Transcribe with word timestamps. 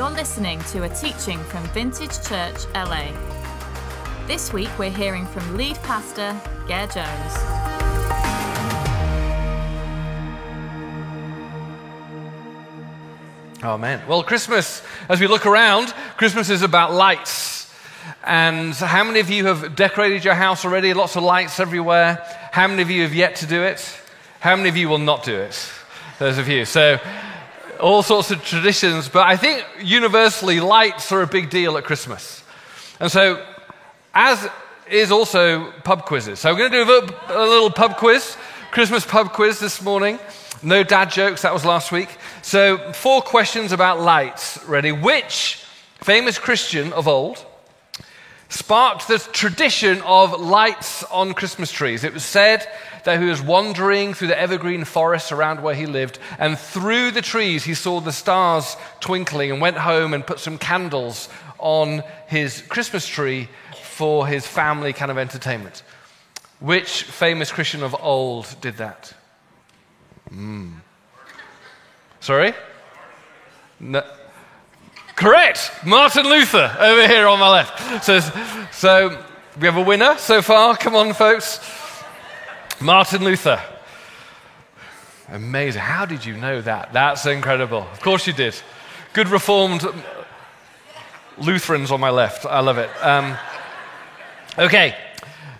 You're 0.00 0.08
listening 0.08 0.62
to 0.70 0.84
a 0.84 0.88
teaching 0.88 1.38
from 1.40 1.62
Vintage 1.74 2.26
Church 2.26 2.64
LA. 2.74 3.12
This 4.26 4.50
week 4.50 4.70
we're 4.78 4.88
hearing 4.88 5.26
from 5.26 5.58
lead 5.58 5.76
pastor 5.82 6.34
Ger 6.66 6.86
Jones. 6.86 7.34
Oh, 13.62 13.76
man. 13.78 14.00
Well, 14.08 14.22
Christmas, 14.22 14.82
as 15.10 15.20
we 15.20 15.26
look 15.26 15.44
around, 15.44 15.88
Christmas 16.16 16.48
is 16.48 16.62
about 16.62 16.94
lights. 16.94 17.70
And 18.24 18.72
how 18.72 19.04
many 19.04 19.20
of 19.20 19.28
you 19.28 19.44
have 19.44 19.76
decorated 19.76 20.24
your 20.24 20.32
house 20.32 20.64
already? 20.64 20.94
Lots 20.94 21.16
of 21.16 21.24
lights 21.24 21.60
everywhere. 21.60 22.26
How 22.52 22.68
many 22.68 22.80
of 22.80 22.90
you 22.90 23.02
have 23.02 23.14
yet 23.14 23.36
to 23.36 23.46
do 23.46 23.62
it? 23.64 24.00
How 24.40 24.56
many 24.56 24.70
of 24.70 24.78
you 24.78 24.88
will 24.88 24.96
not 24.96 25.24
do 25.24 25.36
it? 25.36 25.70
Those 26.18 26.38
of 26.38 26.48
you. 26.48 26.64
So, 26.64 26.98
all 27.80 28.02
sorts 28.02 28.30
of 28.30 28.44
traditions, 28.44 29.08
but 29.08 29.26
I 29.26 29.36
think 29.36 29.66
universally 29.82 30.60
lights 30.60 31.10
are 31.12 31.22
a 31.22 31.26
big 31.26 31.50
deal 31.50 31.76
at 31.76 31.84
Christmas. 31.84 32.42
And 33.00 33.10
so, 33.10 33.44
as 34.14 34.48
is 34.88 35.10
also 35.10 35.70
pub 35.84 36.04
quizzes. 36.04 36.40
So, 36.40 36.52
we're 36.52 36.68
going 36.68 36.72
to 36.72 36.84
do 36.84 37.14
a, 37.32 37.44
a 37.44 37.46
little 37.46 37.70
pub 37.70 37.96
quiz, 37.96 38.36
Christmas 38.70 39.04
pub 39.04 39.32
quiz 39.32 39.58
this 39.58 39.82
morning. 39.82 40.18
No 40.62 40.82
dad 40.82 41.10
jokes, 41.10 41.42
that 41.42 41.54
was 41.54 41.64
last 41.64 41.90
week. 41.90 42.10
So, 42.42 42.92
four 42.92 43.22
questions 43.22 43.72
about 43.72 44.00
lights. 44.00 44.62
Ready? 44.66 44.92
Which 44.92 45.64
famous 46.02 46.38
Christian 46.38 46.92
of 46.92 47.08
old 47.08 47.44
sparked 48.50 49.08
the 49.08 49.18
tradition 49.18 50.02
of 50.02 50.38
lights 50.38 51.02
on 51.04 51.32
Christmas 51.32 51.72
trees? 51.72 52.04
It 52.04 52.12
was 52.12 52.24
said 52.24 52.68
that 53.04 53.18
he 53.18 53.26
was 53.26 53.40
wandering 53.40 54.12
through 54.12 54.28
the 54.28 54.38
evergreen 54.38 54.84
forests 54.84 55.32
around 55.32 55.62
where 55.62 55.74
he 55.74 55.86
lived, 55.86 56.18
and 56.38 56.58
through 56.58 57.12
the 57.12 57.22
trees 57.22 57.64
he 57.64 57.74
saw 57.74 58.00
the 58.00 58.12
stars 58.12 58.76
twinkling 59.00 59.50
and 59.50 59.60
went 59.60 59.78
home 59.78 60.12
and 60.12 60.26
put 60.26 60.38
some 60.38 60.58
candles 60.58 61.28
on 61.58 62.02
his 62.26 62.60
Christmas 62.62 63.06
tree 63.06 63.48
for 63.82 64.26
his 64.26 64.46
family 64.46 64.92
kind 64.92 65.10
of 65.10 65.16
entertainment. 65.16 65.82
Which 66.58 67.04
famous 67.04 67.50
Christian 67.50 67.82
of 67.82 67.96
old 67.98 68.54
did 68.60 68.76
that? 68.76 69.14
Mm. 70.30 70.74
Sorry? 72.20 72.52
No. 73.78 74.02
Correct. 75.20 75.70
Martin 75.84 76.24
Luther 76.24 76.74
over 76.80 77.06
here 77.06 77.28
on 77.28 77.38
my 77.38 77.50
left. 77.50 78.02
So, 78.06 78.20
so 78.72 79.22
we 79.60 79.66
have 79.66 79.76
a 79.76 79.82
winner 79.82 80.16
so 80.16 80.40
far. 80.40 80.78
Come 80.78 80.96
on, 80.96 81.12
folks. 81.12 81.60
Martin 82.80 83.22
Luther. 83.22 83.62
Amazing. 85.28 85.82
How 85.82 86.06
did 86.06 86.24
you 86.24 86.38
know 86.38 86.62
that? 86.62 86.94
That's 86.94 87.26
incredible. 87.26 87.82
Of 87.92 88.00
course 88.00 88.26
you 88.26 88.32
did. 88.32 88.54
Good 89.12 89.28
reformed 89.28 89.86
Lutherans 91.36 91.90
on 91.90 92.00
my 92.00 92.08
left. 92.08 92.46
I 92.46 92.60
love 92.60 92.78
it. 92.78 92.88
Um, 93.02 93.36
okay. 94.58 94.96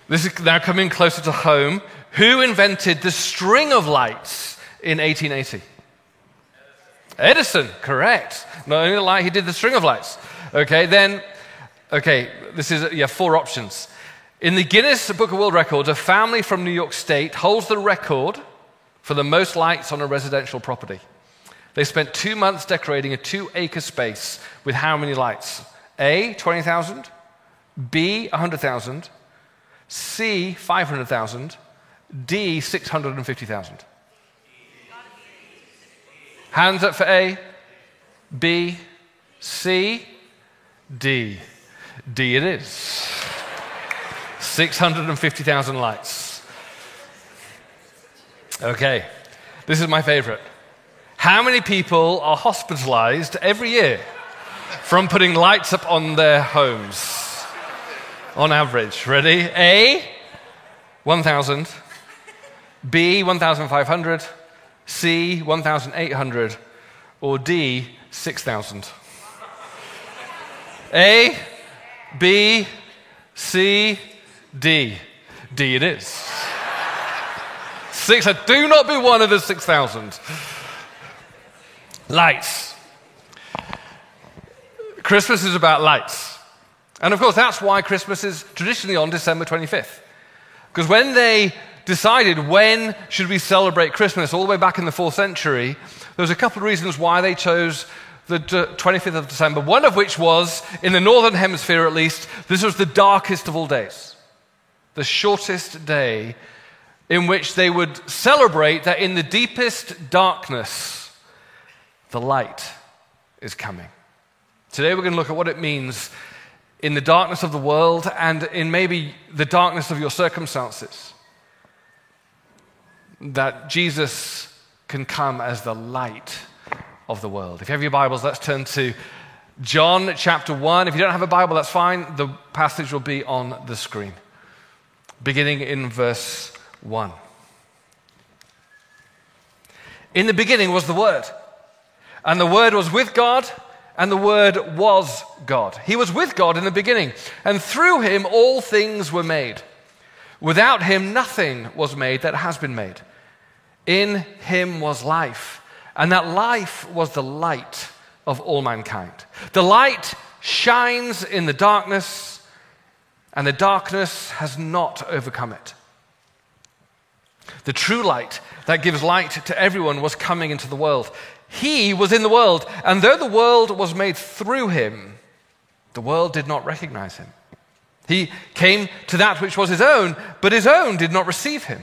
This 0.08 0.24
is 0.24 0.40
now 0.40 0.58
coming 0.58 0.88
closer 0.88 1.20
to 1.20 1.32
home. 1.32 1.82
Who 2.12 2.40
invented 2.40 3.02
the 3.02 3.10
string 3.10 3.74
of 3.74 3.86
lights 3.86 4.58
in 4.82 4.96
1880? 4.96 5.62
Edison, 7.20 7.68
correct. 7.82 8.46
Not 8.66 8.84
only 8.84 8.94
the 8.94 9.02
light, 9.02 9.24
he 9.24 9.30
did 9.30 9.44
the 9.44 9.52
string 9.52 9.74
of 9.74 9.84
lights. 9.84 10.16
Okay, 10.54 10.86
then, 10.86 11.22
okay, 11.92 12.30
this 12.54 12.70
is, 12.70 12.90
have 12.98 13.10
four 13.10 13.36
options. 13.36 13.88
In 14.40 14.54
the 14.54 14.64
Guinness 14.64 15.10
Book 15.12 15.30
of 15.30 15.38
World 15.38 15.52
Records, 15.52 15.90
a 15.90 15.94
family 15.94 16.40
from 16.40 16.64
New 16.64 16.70
York 16.70 16.94
State 16.94 17.34
holds 17.34 17.68
the 17.68 17.76
record 17.76 18.40
for 19.02 19.12
the 19.12 19.22
most 19.22 19.54
lights 19.54 19.92
on 19.92 20.00
a 20.00 20.06
residential 20.06 20.60
property. 20.60 20.98
They 21.74 21.84
spent 21.84 22.14
two 22.14 22.36
months 22.36 22.64
decorating 22.64 23.12
a 23.12 23.18
two 23.18 23.50
acre 23.54 23.82
space 23.82 24.40
with 24.64 24.74
how 24.74 24.96
many 24.96 25.12
lights? 25.12 25.62
A, 25.98 26.32
20,000, 26.34 27.10
B, 27.90 28.28
100,000, 28.28 29.10
C, 29.88 30.54
500,000, 30.54 31.56
D, 32.26 32.60
650,000. 32.60 33.84
Hands 36.50 36.82
up 36.82 36.94
for 36.94 37.04
A, 37.04 37.38
B, 38.36 38.76
C, 39.38 40.04
D. 40.98 41.38
D 42.12 42.36
it 42.36 42.42
is. 42.42 42.66
650,000 44.40 45.76
lights. 45.76 46.42
Okay, 48.62 49.06
this 49.66 49.80
is 49.80 49.88
my 49.88 50.02
favorite. 50.02 50.40
How 51.16 51.42
many 51.42 51.60
people 51.60 52.20
are 52.20 52.36
hospitalized 52.36 53.36
every 53.36 53.70
year 53.70 54.00
from 54.82 55.06
putting 55.06 55.34
lights 55.34 55.72
up 55.72 55.90
on 55.90 56.16
their 56.16 56.42
homes? 56.42 57.44
On 58.36 58.52
average. 58.52 59.06
Ready? 59.06 59.48
A, 59.54 60.04
1,000. 61.04 61.68
B, 62.88 63.22
1,500. 63.22 64.24
C, 64.90 65.40
1,800, 65.40 66.56
or 67.20 67.38
D, 67.38 67.86
6,000? 68.10 68.88
A, 70.92 71.36
B, 72.18 72.66
C, 73.32 73.98
D. 74.58 74.98
D 75.54 75.76
it 75.76 75.82
is. 75.84 76.28
Six, 77.92 78.26
do 78.46 78.66
not 78.66 78.88
be 78.88 78.96
one 78.96 79.22
of 79.22 79.30
the 79.30 79.38
6,000. 79.38 80.18
Lights. 82.08 82.74
Christmas 85.04 85.44
is 85.44 85.54
about 85.54 85.82
lights. 85.82 86.36
And 87.00 87.14
of 87.14 87.20
course, 87.20 87.36
that's 87.36 87.62
why 87.62 87.80
Christmas 87.80 88.24
is 88.24 88.44
traditionally 88.56 88.96
on 88.96 89.08
December 89.08 89.44
25th. 89.44 90.00
Because 90.72 90.88
when 90.88 91.14
they 91.14 91.54
decided 91.84 92.48
when 92.48 92.94
should 93.08 93.28
we 93.28 93.38
celebrate 93.38 93.92
Christmas 93.92 94.32
all 94.32 94.42
the 94.42 94.48
way 94.48 94.56
back 94.56 94.78
in 94.78 94.84
the 94.84 94.92
fourth 94.92 95.14
century, 95.14 95.76
there 96.16 96.22
was 96.22 96.30
a 96.30 96.36
couple 96.36 96.58
of 96.58 96.64
reasons 96.64 96.98
why 96.98 97.20
they 97.20 97.34
chose 97.34 97.86
the 98.26 98.38
25th 98.38 99.14
of 99.14 99.28
December, 99.28 99.60
one 99.60 99.84
of 99.84 99.96
which 99.96 100.18
was, 100.18 100.62
in 100.82 100.92
the 100.92 101.00
northern 101.00 101.34
hemisphere 101.34 101.86
at 101.86 101.92
least, 101.92 102.28
this 102.48 102.62
was 102.62 102.76
the 102.76 102.86
darkest 102.86 103.48
of 103.48 103.56
all 103.56 103.66
days, 103.66 104.14
the 104.94 105.04
shortest 105.04 105.84
day 105.84 106.36
in 107.08 107.26
which 107.26 107.54
they 107.56 107.68
would 107.68 108.08
celebrate 108.08 108.84
that 108.84 109.00
in 109.00 109.16
the 109.16 109.22
deepest 109.22 110.10
darkness, 110.10 111.12
the 112.10 112.20
light 112.20 112.70
is 113.42 113.54
coming. 113.54 113.88
Today 114.70 114.94
we're 114.94 115.02
going 115.02 115.12
to 115.12 115.18
look 115.18 115.30
at 115.30 115.36
what 115.36 115.48
it 115.48 115.58
means 115.58 116.10
in 116.78 116.94
the 116.94 117.00
darkness 117.00 117.42
of 117.42 117.50
the 117.50 117.58
world 117.58 118.10
and 118.16 118.44
in 118.44 118.70
maybe 118.70 119.12
the 119.34 119.44
darkness 119.44 119.90
of 119.90 119.98
your 119.98 120.10
circumstances 120.10 121.12
that 123.20 123.68
Jesus 123.68 124.52
can 124.88 125.04
come 125.04 125.40
as 125.40 125.62
the 125.62 125.74
light 125.74 126.38
of 127.08 127.20
the 127.20 127.28
world. 127.28 127.60
If 127.60 127.68
you 127.68 127.72
have 127.72 127.82
your 127.82 127.90
Bibles, 127.90 128.24
let's 128.24 128.38
turn 128.38 128.64
to 128.66 128.94
John 129.60 130.14
chapter 130.16 130.54
1. 130.54 130.88
If 130.88 130.94
you 130.94 131.00
don't 131.00 131.12
have 131.12 131.22
a 131.22 131.26
Bible, 131.26 131.56
that's 131.56 131.68
fine. 131.68 132.16
The 132.16 132.28
passage 132.52 132.92
will 132.92 133.00
be 133.00 133.22
on 133.24 133.62
the 133.66 133.76
screen, 133.76 134.14
beginning 135.22 135.60
in 135.60 135.90
verse 135.90 136.52
1. 136.80 137.12
In 140.14 140.26
the 140.26 140.34
beginning 140.34 140.72
was 140.72 140.86
the 140.86 140.94
Word, 140.94 141.24
and 142.24 142.40
the 142.40 142.46
Word 142.46 142.74
was 142.74 142.90
with 142.90 143.12
God, 143.12 143.48
and 143.98 144.10
the 144.10 144.16
Word 144.16 144.78
was 144.78 145.22
God. 145.44 145.76
He 145.84 145.94
was 145.94 146.10
with 146.10 146.34
God 146.34 146.56
in 146.56 146.64
the 146.64 146.70
beginning, 146.70 147.12
and 147.44 147.60
through 147.60 148.00
him 148.00 148.24
all 148.24 148.60
things 148.62 149.12
were 149.12 149.22
made. 149.22 149.62
Without 150.40 150.82
him, 150.82 151.12
nothing 151.12 151.68
was 151.76 151.94
made 151.94 152.22
that 152.22 152.34
has 152.34 152.56
been 152.56 152.74
made. 152.74 153.02
In 153.90 154.24
him 154.46 154.78
was 154.78 155.02
life, 155.02 155.60
and 155.96 156.12
that 156.12 156.28
life 156.28 156.88
was 156.90 157.12
the 157.12 157.24
light 157.24 157.88
of 158.24 158.38
all 158.38 158.62
mankind. 158.62 159.10
The 159.52 159.64
light 159.64 160.14
shines 160.40 161.24
in 161.24 161.46
the 161.46 161.52
darkness, 161.52 162.40
and 163.32 163.44
the 163.44 163.52
darkness 163.52 164.30
has 164.30 164.56
not 164.56 165.02
overcome 165.08 165.52
it. 165.52 165.74
The 167.64 167.72
true 167.72 168.04
light 168.04 168.40
that 168.66 168.84
gives 168.84 169.02
light 169.02 169.32
to 169.46 169.60
everyone 169.60 170.02
was 170.02 170.14
coming 170.14 170.52
into 170.52 170.68
the 170.68 170.76
world. 170.76 171.10
He 171.48 171.92
was 171.92 172.12
in 172.12 172.22
the 172.22 172.28
world, 172.28 172.66
and 172.84 173.02
though 173.02 173.16
the 173.16 173.26
world 173.26 173.72
was 173.76 173.92
made 173.92 174.16
through 174.16 174.68
him, 174.68 175.18
the 175.94 176.00
world 176.00 176.32
did 176.32 176.46
not 176.46 176.64
recognize 176.64 177.16
him. 177.16 177.26
He 178.06 178.30
came 178.54 178.88
to 179.08 179.16
that 179.16 179.40
which 179.40 179.56
was 179.56 179.68
his 179.68 179.80
own, 179.80 180.14
but 180.40 180.52
his 180.52 180.68
own 180.68 180.96
did 180.96 181.10
not 181.10 181.26
receive 181.26 181.64
him. 181.64 181.82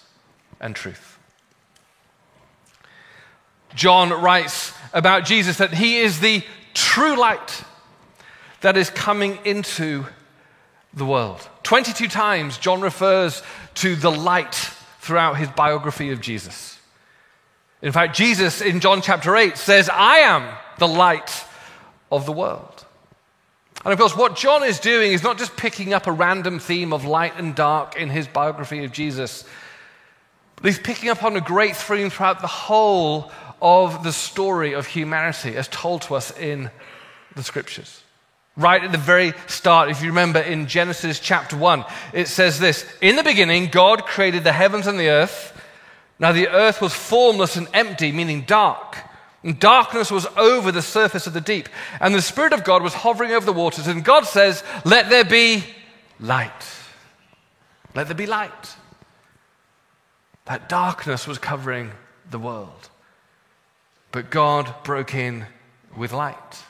and 0.61 0.75
truth. 0.75 1.17
John 3.75 4.09
writes 4.09 4.73
about 4.93 5.25
Jesus 5.25 5.57
that 5.57 5.73
he 5.73 5.99
is 5.99 6.19
the 6.19 6.43
true 6.73 7.17
light 7.17 7.63
that 8.61 8.77
is 8.77 8.89
coming 8.89 9.39
into 9.43 10.05
the 10.93 11.05
world. 11.05 11.47
22 11.63 12.07
times 12.07 12.57
John 12.57 12.81
refers 12.81 13.43
to 13.75 13.95
the 13.95 14.11
light 14.11 14.55
throughout 14.99 15.37
his 15.37 15.49
biography 15.49 16.11
of 16.11 16.21
Jesus. 16.21 16.77
In 17.81 17.91
fact, 17.91 18.15
Jesus 18.15 18.61
in 18.61 18.79
John 18.79 19.01
chapter 19.01 19.35
8 19.35 19.57
says, 19.57 19.89
I 19.91 20.17
am 20.17 20.47
the 20.77 20.87
light 20.87 21.45
of 22.11 22.25
the 22.25 22.31
world. 22.31 22.85
And 23.83 23.91
of 23.91 23.97
course, 23.97 24.15
what 24.15 24.35
John 24.35 24.63
is 24.63 24.79
doing 24.79 25.11
is 25.11 25.23
not 25.23 25.39
just 25.39 25.57
picking 25.57 25.93
up 25.93 26.05
a 26.05 26.11
random 26.11 26.59
theme 26.59 26.93
of 26.93 27.05
light 27.05 27.33
and 27.37 27.55
dark 27.55 27.95
in 27.95 28.09
his 28.09 28.27
biography 28.27 28.83
of 28.83 28.91
Jesus, 28.91 29.43
but 30.61 30.69
he's 30.69 30.79
picking 30.79 31.09
up 31.09 31.23
on 31.23 31.35
a 31.35 31.41
great 31.41 31.75
theme 31.75 32.09
throughout 32.09 32.41
the 32.41 32.47
whole 32.47 33.31
of 33.61 34.03
the 34.03 34.13
story 34.13 34.73
of 34.73 34.87
humanity 34.87 35.55
as 35.55 35.67
told 35.67 36.03
to 36.03 36.15
us 36.15 36.35
in 36.37 36.69
the 37.35 37.43
scriptures. 37.43 38.03
Right 38.57 38.83
at 38.83 38.91
the 38.91 38.97
very 38.97 39.33
start, 39.47 39.89
if 39.89 40.01
you 40.01 40.09
remember 40.09 40.39
in 40.39 40.67
Genesis 40.67 41.19
chapter 41.19 41.55
1, 41.55 41.85
it 42.13 42.27
says 42.27 42.59
this 42.59 42.85
In 43.01 43.15
the 43.15 43.23
beginning, 43.23 43.67
God 43.67 44.05
created 44.05 44.43
the 44.43 44.51
heavens 44.51 44.87
and 44.87 44.99
the 44.99 45.09
earth. 45.09 45.59
Now 46.19 46.31
the 46.31 46.49
earth 46.49 46.81
was 46.81 46.93
formless 46.93 47.55
and 47.55 47.67
empty, 47.73 48.11
meaning 48.11 48.41
dark. 48.41 48.97
And 49.43 49.59
darkness 49.59 50.11
was 50.11 50.27
over 50.37 50.71
the 50.71 50.83
surface 50.83 51.25
of 51.25 51.33
the 51.33 51.41
deep. 51.41 51.67
And 51.99 52.13
the 52.13 52.21
Spirit 52.21 52.53
of 52.53 52.63
God 52.63 52.83
was 52.83 52.93
hovering 52.93 53.31
over 53.31 53.45
the 53.45 53.53
waters. 53.53 53.87
And 53.87 54.03
God 54.03 54.25
says, 54.25 54.63
Let 54.85 55.09
there 55.09 55.25
be 55.25 55.63
light. 56.19 56.51
Let 57.95 58.07
there 58.07 58.15
be 58.15 58.27
light. 58.27 58.75
That 60.45 60.69
darkness 60.69 61.27
was 61.27 61.37
covering 61.37 61.91
the 62.29 62.39
world. 62.39 62.89
But 64.11 64.29
God 64.29 64.73
broke 64.83 65.13
in 65.13 65.45
with 65.95 66.11
light. 66.11 66.63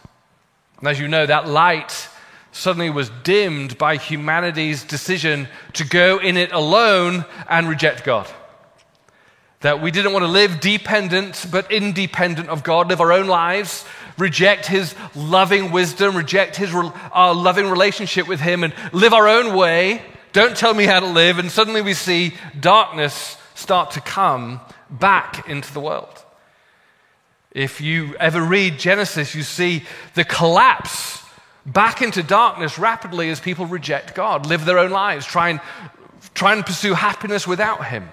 And 0.80 0.88
as 0.88 1.00
you 1.00 1.08
know, 1.08 1.26
that 1.26 1.48
light 1.48 2.10
suddenly 2.52 2.90
was 2.90 3.10
dimmed 3.24 3.78
by 3.78 3.98
humanity's 3.98 4.84
decision 4.84 5.48
to 5.74 5.86
go 5.86 6.18
in 6.18 6.38
it 6.38 6.52
alone 6.52 7.26
and 7.48 7.70
reject 7.70 8.04
God. 8.04 8.28
That 9.62 9.82
we 9.82 9.92
didn't 9.92 10.14
want 10.14 10.24
to 10.24 10.32
live 10.32 10.60
dependent 10.60 11.46
but 11.52 11.72
independent 11.72 12.50
of 12.50 12.64
God, 12.64 12.90
live 12.90 13.00
our 13.00 13.14
own 13.14 13.28
lives, 13.28 13.86
reject 14.18 14.66
His 14.66 14.96
loving 15.16 15.72
wisdom, 15.72 16.18
reject 16.18 16.56
His 16.56 16.74
our 16.74 17.34
loving 17.34 17.70
relationship 17.70 18.28
with 18.28 18.40
Him, 18.40 18.64
and 18.64 18.74
live 18.92 19.14
our 19.14 19.28
own 19.28 19.56
way. 19.56 20.02
Don't 20.34 20.58
tell 20.58 20.74
me 20.74 20.86
how 20.86 21.00
to 21.00 21.06
live. 21.06 21.38
And 21.38 21.52
suddenly 21.52 21.82
we 21.82 21.94
see 21.94 22.34
darkness 22.60 23.38
start 23.62 23.92
to 23.92 24.02
come 24.02 24.60
back 24.90 25.48
into 25.48 25.72
the 25.74 25.80
world. 25.80 26.24
If 27.52 27.82
you 27.82 28.16
ever 28.18 28.42
read 28.42 28.80
Genesis, 28.80 29.36
you 29.36 29.44
see 29.44 29.84
the 30.16 30.24
collapse 30.24 31.24
back 31.66 32.02
into 32.02 32.24
darkness 32.24 32.80
rapidly 32.80 33.30
as 33.30 33.40
people 33.40 33.66
reject 33.66 34.16
God, 34.16 34.46
live 34.46 34.66
their 34.66 34.80
own 34.80 34.92
lives, 34.92 35.26
try 35.26 35.50
and, 35.50 35.60
try 36.34 36.54
and 36.54 36.66
pursue 36.66 36.94
happiness 36.94 37.46
without 37.46 37.86
Him. 37.86 38.10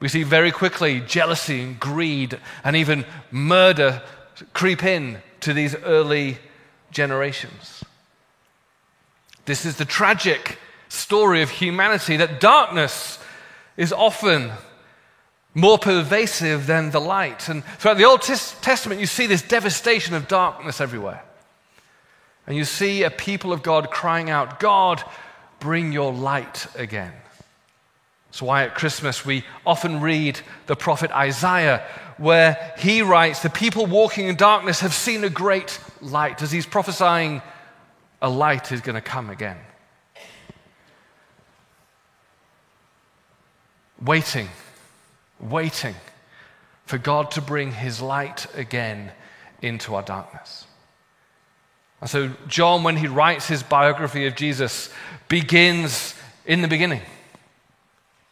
We 0.00 0.08
see 0.08 0.22
very 0.22 0.52
quickly 0.52 1.00
jealousy 1.00 1.62
and 1.62 1.80
greed 1.80 2.38
and 2.62 2.76
even 2.76 3.06
murder 3.30 4.02
creep 4.52 4.84
in 4.84 5.18
to 5.40 5.52
these 5.52 5.74
early 5.76 6.38
generations. 6.90 7.82
This 9.46 9.64
is 9.64 9.76
the 9.76 9.84
tragic 9.84 10.58
story 10.88 11.42
of 11.42 11.50
humanity 11.50 12.16
that 12.18 12.40
darkness 12.40 13.18
is 13.76 13.92
often 13.92 14.52
more 15.54 15.78
pervasive 15.78 16.66
than 16.66 16.90
the 16.90 17.00
light. 17.00 17.48
And 17.48 17.64
throughout 17.64 17.96
the 17.96 18.04
Old 18.04 18.22
Testament, 18.22 19.00
you 19.00 19.06
see 19.06 19.26
this 19.26 19.42
devastation 19.42 20.14
of 20.14 20.28
darkness 20.28 20.80
everywhere. 20.80 21.22
And 22.46 22.56
you 22.56 22.64
see 22.64 23.04
a 23.04 23.10
people 23.10 23.52
of 23.52 23.62
God 23.62 23.90
crying 23.90 24.30
out, 24.30 24.60
God, 24.60 25.02
bring 25.60 25.92
your 25.92 26.12
light 26.12 26.66
again. 26.76 27.12
That's 28.28 28.42
why 28.42 28.64
at 28.64 28.74
Christmas 28.74 29.24
we 29.24 29.44
often 29.64 30.00
read 30.00 30.40
the 30.66 30.74
prophet 30.74 31.12
Isaiah, 31.12 31.86
where 32.18 32.74
he 32.78 33.00
writes, 33.00 33.40
The 33.40 33.48
people 33.48 33.86
walking 33.86 34.26
in 34.26 34.34
darkness 34.34 34.80
have 34.80 34.92
seen 34.92 35.22
a 35.22 35.30
great 35.30 35.78
light, 36.00 36.42
as 36.42 36.50
he's 36.50 36.66
prophesying, 36.66 37.42
a 38.20 38.28
light 38.28 38.72
is 38.72 38.80
going 38.80 38.96
to 38.96 39.00
come 39.00 39.30
again. 39.30 39.56
Waiting 44.02 44.48
waiting 45.40 45.94
for 46.86 46.98
God 46.98 47.30
to 47.32 47.40
bring 47.40 47.72
his 47.72 48.00
light 48.00 48.46
again 48.54 49.12
into 49.62 49.94
our 49.94 50.02
darkness. 50.02 50.66
And 52.00 52.10
so, 52.10 52.30
John, 52.48 52.82
when 52.82 52.96
he 52.96 53.06
writes 53.06 53.46
his 53.46 53.62
biography 53.62 54.26
of 54.26 54.36
Jesus, 54.36 54.90
begins 55.28 56.14
in 56.44 56.60
the 56.60 56.68
beginning. 56.68 57.00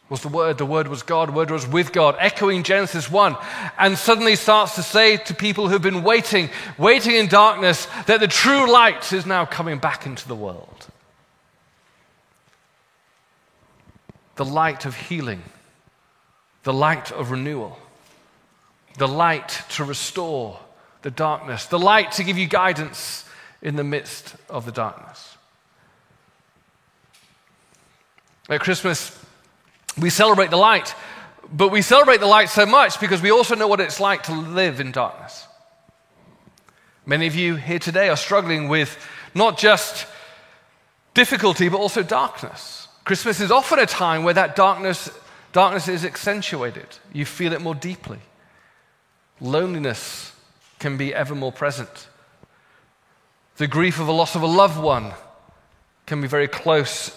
Was 0.09 0.21
the 0.21 0.27
Word, 0.27 0.59
the 0.59 0.65
Word 0.65 0.87
was 0.87 1.01
God, 1.01 1.29
the 1.29 1.33
Word 1.33 1.49
was 1.49 1.65
with 1.65 1.91
God, 1.91 2.15
echoing 2.19 2.61
Genesis 2.61 3.09
1, 3.09 3.35
and 3.79 3.97
suddenly 3.97 4.35
starts 4.35 4.75
to 4.75 4.83
say 4.83 5.17
to 5.17 5.33
people 5.33 5.69
who've 5.69 5.81
been 5.81 6.03
waiting, 6.03 6.49
waiting 6.77 7.15
in 7.15 7.27
darkness, 7.27 7.87
that 8.05 8.19
the 8.19 8.27
true 8.27 8.71
light 8.71 9.11
is 9.11 9.25
now 9.25 9.45
coming 9.45 9.79
back 9.79 10.05
into 10.05 10.27
the 10.27 10.35
world. 10.35 10.87
The 14.35 14.45
light 14.45 14.85
of 14.85 14.95
healing, 14.95 15.43
the 16.63 16.73
light 16.73 17.11
of 17.11 17.31
renewal, 17.31 17.77
the 18.97 19.07
light 19.07 19.63
to 19.69 19.83
restore 19.83 20.59
the 21.01 21.11
darkness, 21.11 21.65
the 21.65 21.79
light 21.79 22.13
to 22.13 22.23
give 22.23 22.37
you 22.37 22.47
guidance 22.47 23.25
in 23.61 23.75
the 23.75 23.83
midst 23.83 24.35
of 24.49 24.65
the 24.65 24.71
darkness. 24.71 25.37
At 28.49 28.59
Christmas, 28.59 29.17
we 29.97 30.09
celebrate 30.09 30.49
the 30.49 30.57
light, 30.57 30.95
but 31.51 31.69
we 31.69 31.81
celebrate 31.81 32.19
the 32.19 32.27
light 32.27 32.49
so 32.49 32.65
much 32.65 32.99
because 32.99 33.21
we 33.21 33.31
also 33.31 33.55
know 33.55 33.67
what 33.67 33.79
it's 33.79 33.99
like 33.99 34.23
to 34.23 34.33
live 34.33 34.79
in 34.79 34.91
darkness. 34.91 35.47
Many 37.05 37.27
of 37.27 37.35
you 37.35 37.55
here 37.55 37.79
today 37.79 38.09
are 38.09 38.17
struggling 38.17 38.69
with 38.69 38.97
not 39.35 39.57
just 39.57 40.07
difficulty, 41.13 41.69
but 41.69 41.77
also 41.77 42.01
darkness. 42.01 42.82
Christmas 43.03 43.39
is 43.39 43.51
often 43.51 43.79
a 43.79 43.85
time 43.85 44.23
where 44.23 44.33
that 44.33 44.55
darkness 44.55 45.09
Darkness 45.53 45.87
is 45.87 46.03
accentuated, 46.03 46.87
you 47.13 47.25
feel 47.25 47.53
it 47.53 47.61
more 47.61 47.75
deeply. 47.75 48.17
Loneliness 49.39 50.33
can 50.79 50.97
be 50.97 51.13
ever 51.13 51.35
more 51.35 51.51
present. 51.51 52.07
The 53.57 53.67
grief 53.67 53.99
of 53.99 54.07
the 54.07 54.13
loss 54.13 54.35
of 54.35 54.41
a 54.41 54.47
loved 54.47 54.81
one 54.81 55.13
can 56.07 56.21
be 56.21 56.27
very 56.27 56.47
close 56.47 57.15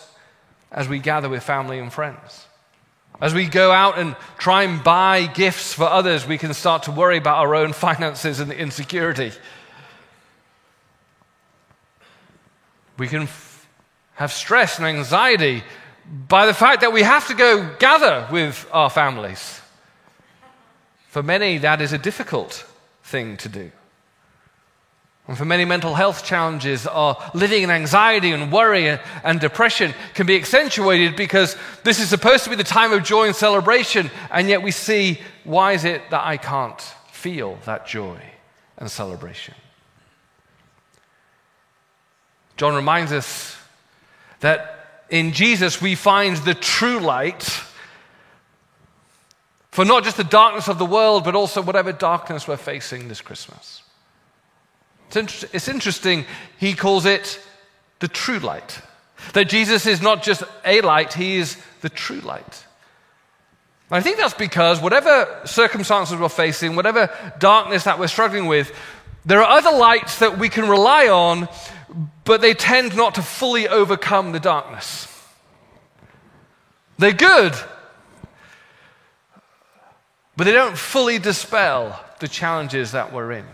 as 0.70 0.86
we 0.86 0.98
gather 0.98 1.30
with 1.30 1.42
family 1.42 1.78
and 1.78 1.90
friends. 1.90 2.46
As 3.22 3.32
we 3.32 3.46
go 3.46 3.72
out 3.72 3.98
and 3.98 4.14
try 4.36 4.64
and 4.64 4.84
buy 4.84 5.24
gifts 5.24 5.72
for 5.72 5.84
others, 5.84 6.26
we 6.26 6.36
can 6.36 6.52
start 6.52 6.82
to 6.82 6.92
worry 6.92 7.16
about 7.16 7.38
our 7.38 7.54
own 7.54 7.72
finances 7.86 8.38
and 8.38 8.50
the 8.50 8.58
insecurity. 8.58 9.32
We 12.98 13.08
can 13.08 13.26
have 14.16 14.32
stress 14.32 14.78
and 14.78 14.87
anxiety 14.87 15.62
by 16.28 16.46
the 16.46 16.54
fact 16.54 16.80
that 16.80 16.92
we 16.92 17.02
have 17.02 17.26
to 17.28 17.35
go 17.35 17.75
gather 17.78 18.28
with 18.30 18.68
our 18.73 18.90
families. 18.90 19.61
For 21.08 21.23
many, 21.23 21.58
that 21.58 21.80
is 21.80 21.92
a 21.92 21.99
difficult 21.99 22.66
thing 23.02 23.37
to 23.38 23.49
do. 23.49 23.70
And 25.28 25.37
for 25.37 25.44
many, 25.44 25.64
mental 25.64 25.94
health 25.94 26.25
challenges 26.25 26.87
are 26.87 27.18
living 27.35 27.64
in 27.64 27.70
anxiety 27.70 28.30
and 28.30 28.52
worry 28.52 28.99
and 29.25 29.40
depression 29.40 29.92
can 30.14 30.26
be 30.26 30.37
accentuated 30.37 31.16
because 31.16 31.56
this 31.82 31.99
is 31.99 32.08
supposed 32.08 32.44
to 32.44 32.50
be 32.50 32.56
the 32.56 32.64
time 32.64 32.92
of 32.92 33.02
joy 33.02 33.26
and 33.26 33.35
celebration, 33.35 34.11
and 34.30 34.49
yet 34.49 34.62
we 34.62 34.70
see 34.70 35.18
why 35.42 35.73
is 35.73 35.85
it 35.85 36.02
that 36.11 36.25
I 36.25 36.37
can't 36.37 36.80
feel 37.11 37.58
that 37.64 37.87
joy 37.87 38.20
and 38.78 38.88
celebration? 38.88 39.54
John 42.56 42.75
reminds 42.75 43.11
us 43.11 43.55
that 44.46 45.02
in 45.10 45.32
Jesus 45.32 45.82
we 45.82 45.96
find 45.96 46.36
the 46.36 46.54
true 46.54 47.00
light 47.00 47.42
for 49.72 49.84
not 49.84 50.04
just 50.04 50.16
the 50.16 50.24
darkness 50.24 50.68
of 50.68 50.78
the 50.78 50.86
world, 50.86 51.24
but 51.24 51.34
also 51.34 51.60
whatever 51.60 51.92
darkness 51.92 52.46
we're 52.46 52.56
facing 52.56 53.08
this 53.08 53.20
Christmas. 53.20 53.82
It's, 55.08 55.16
inter- 55.16 55.48
it's 55.52 55.66
interesting, 55.66 56.24
he 56.58 56.74
calls 56.74 57.06
it 57.06 57.40
the 57.98 58.06
true 58.06 58.38
light. 58.38 58.80
That 59.32 59.48
Jesus 59.48 59.84
is 59.84 60.00
not 60.00 60.22
just 60.22 60.44
a 60.64 60.80
light, 60.80 61.12
he 61.12 61.38
is 61.38 61.60
the 61.80 61.88
true 61.88 62.20
light. 62.20 62.64
I 63.90 64.00
think 64.00 64.18
that's 64.18 64.34
because 64.34 64.80
whatever 64.80 65.40
circumstances 65.44 66.16
we're 66.16 66.28
facing, 66.28 66.76
whatever 66.76 67.10
darkness 67.40 67.82
that 67.84 67.98
we're 67.98 68.06
struggling 68.06 68.46
with, 68.46 68.72
there 69.24 69.42
are 69.42 69.58
other 69.58 69.76
lights 69.76 70.20
that 70.20 70.38
we 70.38 70.48
can 70.48 70.68
rely 70.68 71.08
on, 71.08 71.48
but 72.24 72.40
they 72.40 72.54
tend 72.54 72.96
not 72.96 73.14
to 73.14 73.22
fully 73.22 73.68
overcome 73.68 74.32
the 74.32 74.40
darkness. 74.40 75.12
They're 76.98 77.12
good, 77.12 77.54
but 80.36 80.44
they 80.44 80.52
don't 80.52 80.76
fully 80.76 81.18
dispel 81.18 82.02
the 82.20 82.28
challenges 82.28 82.92
that 82.92 83.12
we're 83.12 83.32
in. 83.32 83.44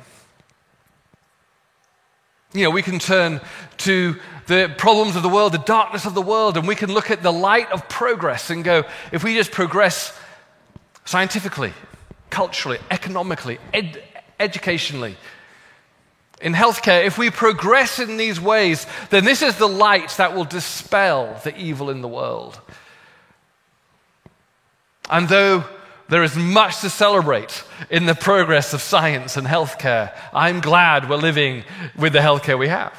You 2.54 2.64
know, 2.64 2.70
we 2.70 2.82
can 2.82 2.98
turn 2.98 3.40
to 3.78 4.16
the 4.46 4.72
problems 4.76 5.16
of 5.16 5.22
the 5.22 5.28
world, 5.28 5.52
the 5.52 5.58
darkness 5.58 6.04
of 6.04 6.14
the 6.14 6.22
world, 6.22 6.56
and 6.56 6.68
we 6.68 6.74
can 6.74 6.92
look 6.92 7.10
at 7.10 7.22
the 7.22 7.32
light 7.32 7.70
of 7.72 7.88
progress 7.88 8.50
and 8.50 8.62
go, 8.62 8.84
if 9.10 9.24
we 9.24 9.34
just 9.34 9.50
progress 9.50 10.18
scientifically, 11.04 11.72
culturally, 12.30 12.78
economically, 12.90 13.58
ed- 13.72 14.02
educationally, 14.38 15.16
in 16.42 16.54
healthcare, 16.54 17.04
if 17.04 17.16
we 17.16 17.30
progress 17.30 18.00
in 18.00 18.16
these 18.16 18.40
ways, 18.40 18.86
then 19.10 19.24
this 19.24 19.42
is 19.42 19.56
the 19.56 19.68
light 19.68 20.10
that 20.18 20.34
will 20.34 20.44
dispel 20.44 21.40
the 21.44 21.56
evil 21.56 21.88
in 21.88 22.02
the 22.02 22.08
world. 22.08 22.60
And 25.08 25.28
though 25.28 25.64
there 26.08 26.24
is 26.24 26.36
much 26.36 26.80
to 26.80 26.90
celebrate 26.90 27.62
in 27.90 28.06
the 28.06 28.14
progress 28.14 28.74
of 28.74 28.82
science 28.82 29.36
and 29.36 29.46
healthcare, 29.46 30.12
I'm 30.32 30.60
glad 30.60 31.08
we're 31.08 31.16
living 31.16 31.64
with 31.96 32.12
the 32.12 32.18
healthcare 32.18 32.58
we 32.58 32.68
have. 32.68 32.96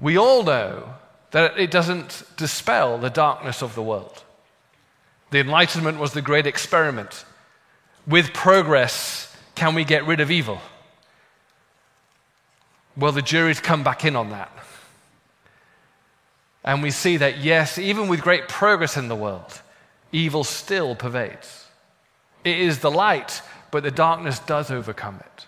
We 0.00 0.18
all 0.18 0.42
know 0.42 0.92
that 1.30 1.58
it 1.58 1.70
doesn't 1.70 2.24
dispel 2.36 2.98
the 2.98 3.10
darkness 3.10 3.62
of 3.62 3.76
the 3.76 3.82
world. 3.82 4.24
The 5.30 5.38
Enlightenment 5.40 5.98
was 5.98 6.12
the 6.12 6.22
great 6.22 6.46
experiment. 6.46 7.24
With 8.06 8.32
progress, 8.32 9.34
can 9.54 9.74
we 9.74 9.84
get 9.84 10.04
rid 10.04 10.20
of 10.20 10.30
evil? 10.30 10.60
Well, 12.96 13.12
the 13.12 13.22
jury's 13.22 13.60
come 13.60 13.82
back 13.82 14.04
in 14.04 14.16
on 14.16 14.30
that. 14.30 14.50
And 16.64 16.82
we 16.82 16.90
see 16.90 17.18
that, 17.18 17.38
yes, 17.38 17.78
even 17.78 18.08
with 18.08 18.22
great 18.22 18.48
progress 18.48 18.96
in 18.96 19.08
the 19.08 19.16
world, 19.16 19.60
evil 20.12 20.44
still 20.44 20.94
pervades. 20.94 21.66
It 22.42 22.58
is 22.58 22.78
the 22.78 22.90
light, 22.90 23.42
but 23.70 23.82
the 23.82 23.90
darkness 23.90 24.38
does 24.38 24.70
overcome 24.70 25.16
it. 25.20 25.46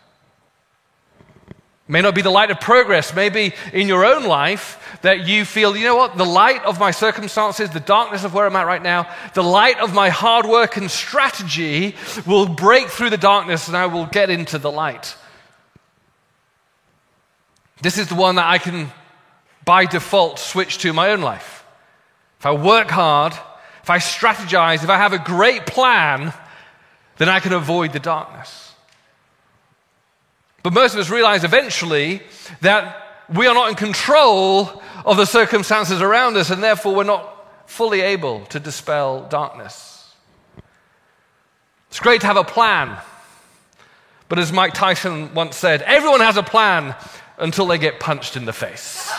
May 1.89 2.01
not 2.01 2.17
be 2.17 2.23
the 2.23 2.31
light 2.31 2.51
of 2.51 2.61
progress. 2.61 3.15
Maybe 3.15 3.55
in 3.73 3.87
your 3.87 4.05
own 4.05 4.25
life 4.25 4.99
that 5.03 5.27
you 5.29 5.45
feel, 5.45 5.77
you 5.77 5.85
know 5.85 5.95
what, 5.95 6.17
the 6.17 6.25
light 6.25 6.65
of 6.65 6.81
my 6.81 6.91
circumstances, 6.91 7.71
the 7.71 7.79
darkness 7.79 8.25
of 8.25 8.35
where 8.35 8.45
I'm 8.45 8.57
at 8.57 8.67
right 8.67 8.83
now, 8.83 9.09
the 9.35 9.45
light 9.45 9.79
of 9.79 9.95
my 9.95 10.09
hard 10.09 10.47
work 10.47 10.77
and 10.77 10.91
strategy 10.91 11.95
will 12.27 12.49
break 12.49 12.89
through 12.89 13.11
the 13.11 13.17
darkness 13.17 13.69
and 13.69 13.77
I 13.77 13.87
will 13.87 14.07
get 14.07 14.31
into 14.31 14.59
the 14.59 14.71
light. 14.71 15.15
This 17.83 17.99
is 17.99 18.09
the 18.09 18.15
one 18.15 18.37
that 18.37 18.47
I 18.47 18.59
can, 18.59 18.91
by 19.65 19.87
default, 19.87 20.39
switch 20.39 20.79
to 20.79 20.93
my 20.93 21.11
own 21.11 21.21
life. 21.21 21.65
If 22.39 22.47
I 22.47 22.53
work 22.53 22.91
hard, 22.91 23.33
if 23.83 23.91
I 23.91 23.99
strategize, 23.99 24.83
if 24.83 24.91
I 24.91 24.97
have 24.97 25.13
a 25.13 25.19
great 25.19 25.67
plan, 25.67 26.33
then 27.19 27.29
I 27.29 27.41
can 27.41 27.53
avoid 27.53 27.93
the 27.93 28.01
darkness. 28.01 28.75
But 30.63 30.73
most 30.73 30.95
of 30.95 31.01
us 31.01 31.11
realize 31.11 31.45
eventually 31.45 32.23
that 32.61 33.25
we 33.33 33.47
are 33.47 33.55
not 33.55 33.69
in 33.69 33.75
control 33.75 34.83
of 35.05 35.17
the 35.17 35.25
circumstances 35.25 36.03
around 36.03 36.37
us, 36.37 36.51
and 36.51 36.63
therefore 36.63 36.95
we're 36.95 37.05
not 37.05 37.33
fully 37.71 38.01
able 38.01 38.45
to 38.47 38.59
dispel 38.59 39.27
darkness. 39.29 40.15
It's 41.89 42.01
great 42.01 42.21
to 42.23 42.27
have 42.27 42.37
a 42.37 42.45
plan. 42.45 42.99
But 44.29 44.39
as 44.39 44.53
Mike 44.53 44.75
Tyson 44.75 45.35
once 45.35 45.57
said, 45.57 45.83
everyone 45.83 46.21
has 46.21 46.37
a 46.37 46.43
plan 46.43 46.97
until 47.39 47.67
they 47.67 47.79
get 47.79 48.01
punched 48.01 48.37
in 48.37 48.45
the 48.45 48.53
face. 48.53 49.13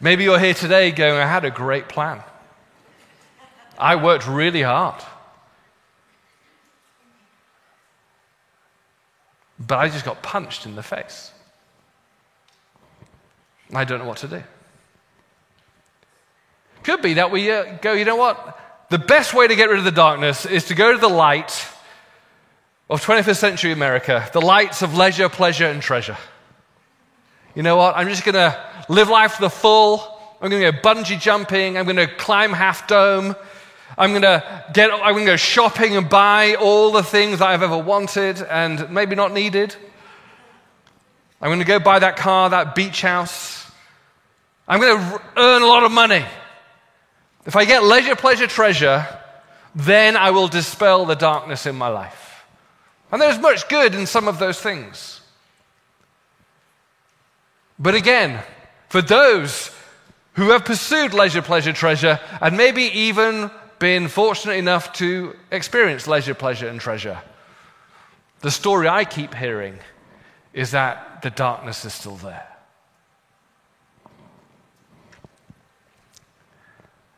Maybe 0.00 0.24
you're 0.24 0.38
here 0.38 0.54
today 0.54 0.90
going, 0.92 1.20
I 1.20 1.26
had 1.26 1.44
a 1.44 1.50
great 1.50 1.88
plan. 1.88 2.22
I 3.78 3.96
worked 3.96 4.26
really 4.26 4.62
hard. 4.62 5.02
But 9.58 9.78
I 9.78 9.88
just 9.90 10.06
got 10.06 10.22
punched 10.22 10.64
in 10.64 10.74
the 10.74 10.82
face. 10.82 11.32
I 13.74 13.84
don't 13.84 13.98
know 13.98 14.06
what 14.06 14.18
to 14.18 14.28
do. 14.28 14.42
Could 16.82 17.02
be 17.02 17.14
that 17.14 17.30
we 17.30 17.50
uh, 17.50 17.76
go, 17.82 17.92
you 17.92 18.06
know 18.06 18.16
what? 18.16 18.58
The 18.88 18.98
best 18.98 19.34
way 19.34 19.46
to 19.46 19.54
get 19.54 19.68
rid 19.68 19.78
of 19.78 19.84
the 19.84 19.90
darkness 19.90 20.46
is 20.46 20.64
to 20.66 20.74
go 20.74 20.92
to 20.92 20.98
the 20.98 21.08
light 21.08 21.66
of 22.90 23.04
21st 23.04 23.36
century 23.36 23.70
America, 23.70 24.28
the 24.32 24.40
lights 24.40 24.82
of 24.82 24.96
leisure, 24.96 25.28
pleasure, 25.28 25.66
and 25.66 25.80
treasure. 25.80 26.18
You 27.54 27.62
know 27.62 27.76
what? 27.76 27.96
I'm 27.96 28.08
just 28.08 28.24
going 28.24 28.34
to 28.34 28.60
live 28.88 29.08
life 29.08 29.36
to 29.36 29.42
the 29.42 29.50
full. 29.50 30.18
I'm 30.40 30.50
going 30.50 30.60
to 30.60 30.72
go 30.72 30.78
bungee 30.78 31.20
jumping. 31.20 31.78
I'm 31.78 31.84
going 31.84 31.96
to 31.96 32.08
climb 32.08 32.52
Half 32.52 32.88
Dome. 32.88 33.36
I'm 33.96 34.10
going 34.10 34.22
to 34.22 34.64
get, 34.72 34.90
I'm 34.90 35.12
going 35.12 35.24
to 35.24 35.32
go 35.32 35.36
shopping 35.36 35.96
and 35.96 36.10
buy 36.10 36.56
all 36.56 36.90
the 36.90 37.04
things 37.04 37.40
I've 37.40 37.62
ever 37.62 37.78
wanted 37.78 38.42
and 38.42 38.90
maybe 38.90 39.14
not 39.14 39.32
needed. 39.32 39.76
I'm 41.40 41.48
going 41.48 41.60
to 41.60 41.64
go 41.64 41.78
buy 41.78 42.00
that 42.00 42.16
car, 42.16 42.50
that 42.50 42.74
beach 42.74 43.02
house. 43.02 43.70
I'm 44.66 44.80
going 44.80 44.98
to 44.98 45.22
earn 45.36 45.62
a 45.62 45.66
lot 45.66 45.84
of 45.84 45.92
money. 45.92 46.24
If 47.46 47.54
I 47.54 47.64
get 47.64 47.84
leisure, 47.84 48.16
pleasure, 48.16 48.48
treasure, 48.48 49.06
then 49.76 50.16
I 50.16 50.32
will 50.32 50.48
dispel 50.48 51.06
the 51.06 51.14
darkness 51.14 51.66
in 51.66 51.76
my 51.76 51.88
life. 51.88 52.29
And 53.12 53.20
there's 53.20 53.38
much 53.38 53.68
good 53.68 53.94
in 53.94 54.06
some 54.06 54.28
of 54.28 54.38
those 54.38 54.60
things. 54.60 55.20
But 57.78 57.94
again, 57.94 58.42
for 58.88 59.02
those 59.02 59.70
who 60.34 60.50
have 60.50 60.64
pursued 60.64 61.12
leisure, 61.12 61.42
pleasure, 61.42 61.72
treasure, 61.72 62.20
and 62.40 62.56
maybe 62.56 62.82
even 62.82 63.50
been 63.78 64.08
fortunate 64.08 64.54
enough 64.54 64.92
to 64.92 65.34
experience 65.50 66.06
leisure, 66.06 66.34
pleasure, 66.34 66.68
and 66.68 66.80
treasure. 66.80 67.18
The 68.40 68.50
story 68.50 68.88
I 68.88 69.04
keep 69.04 69.34
hearing 69.34 69.78
is 70.52 70.70
that 70.70 71.22
the 71.22 71.30
darkness 71.30 71.84
is 71.84 71.94
still 71.94 72.16
there. 72.16 72.46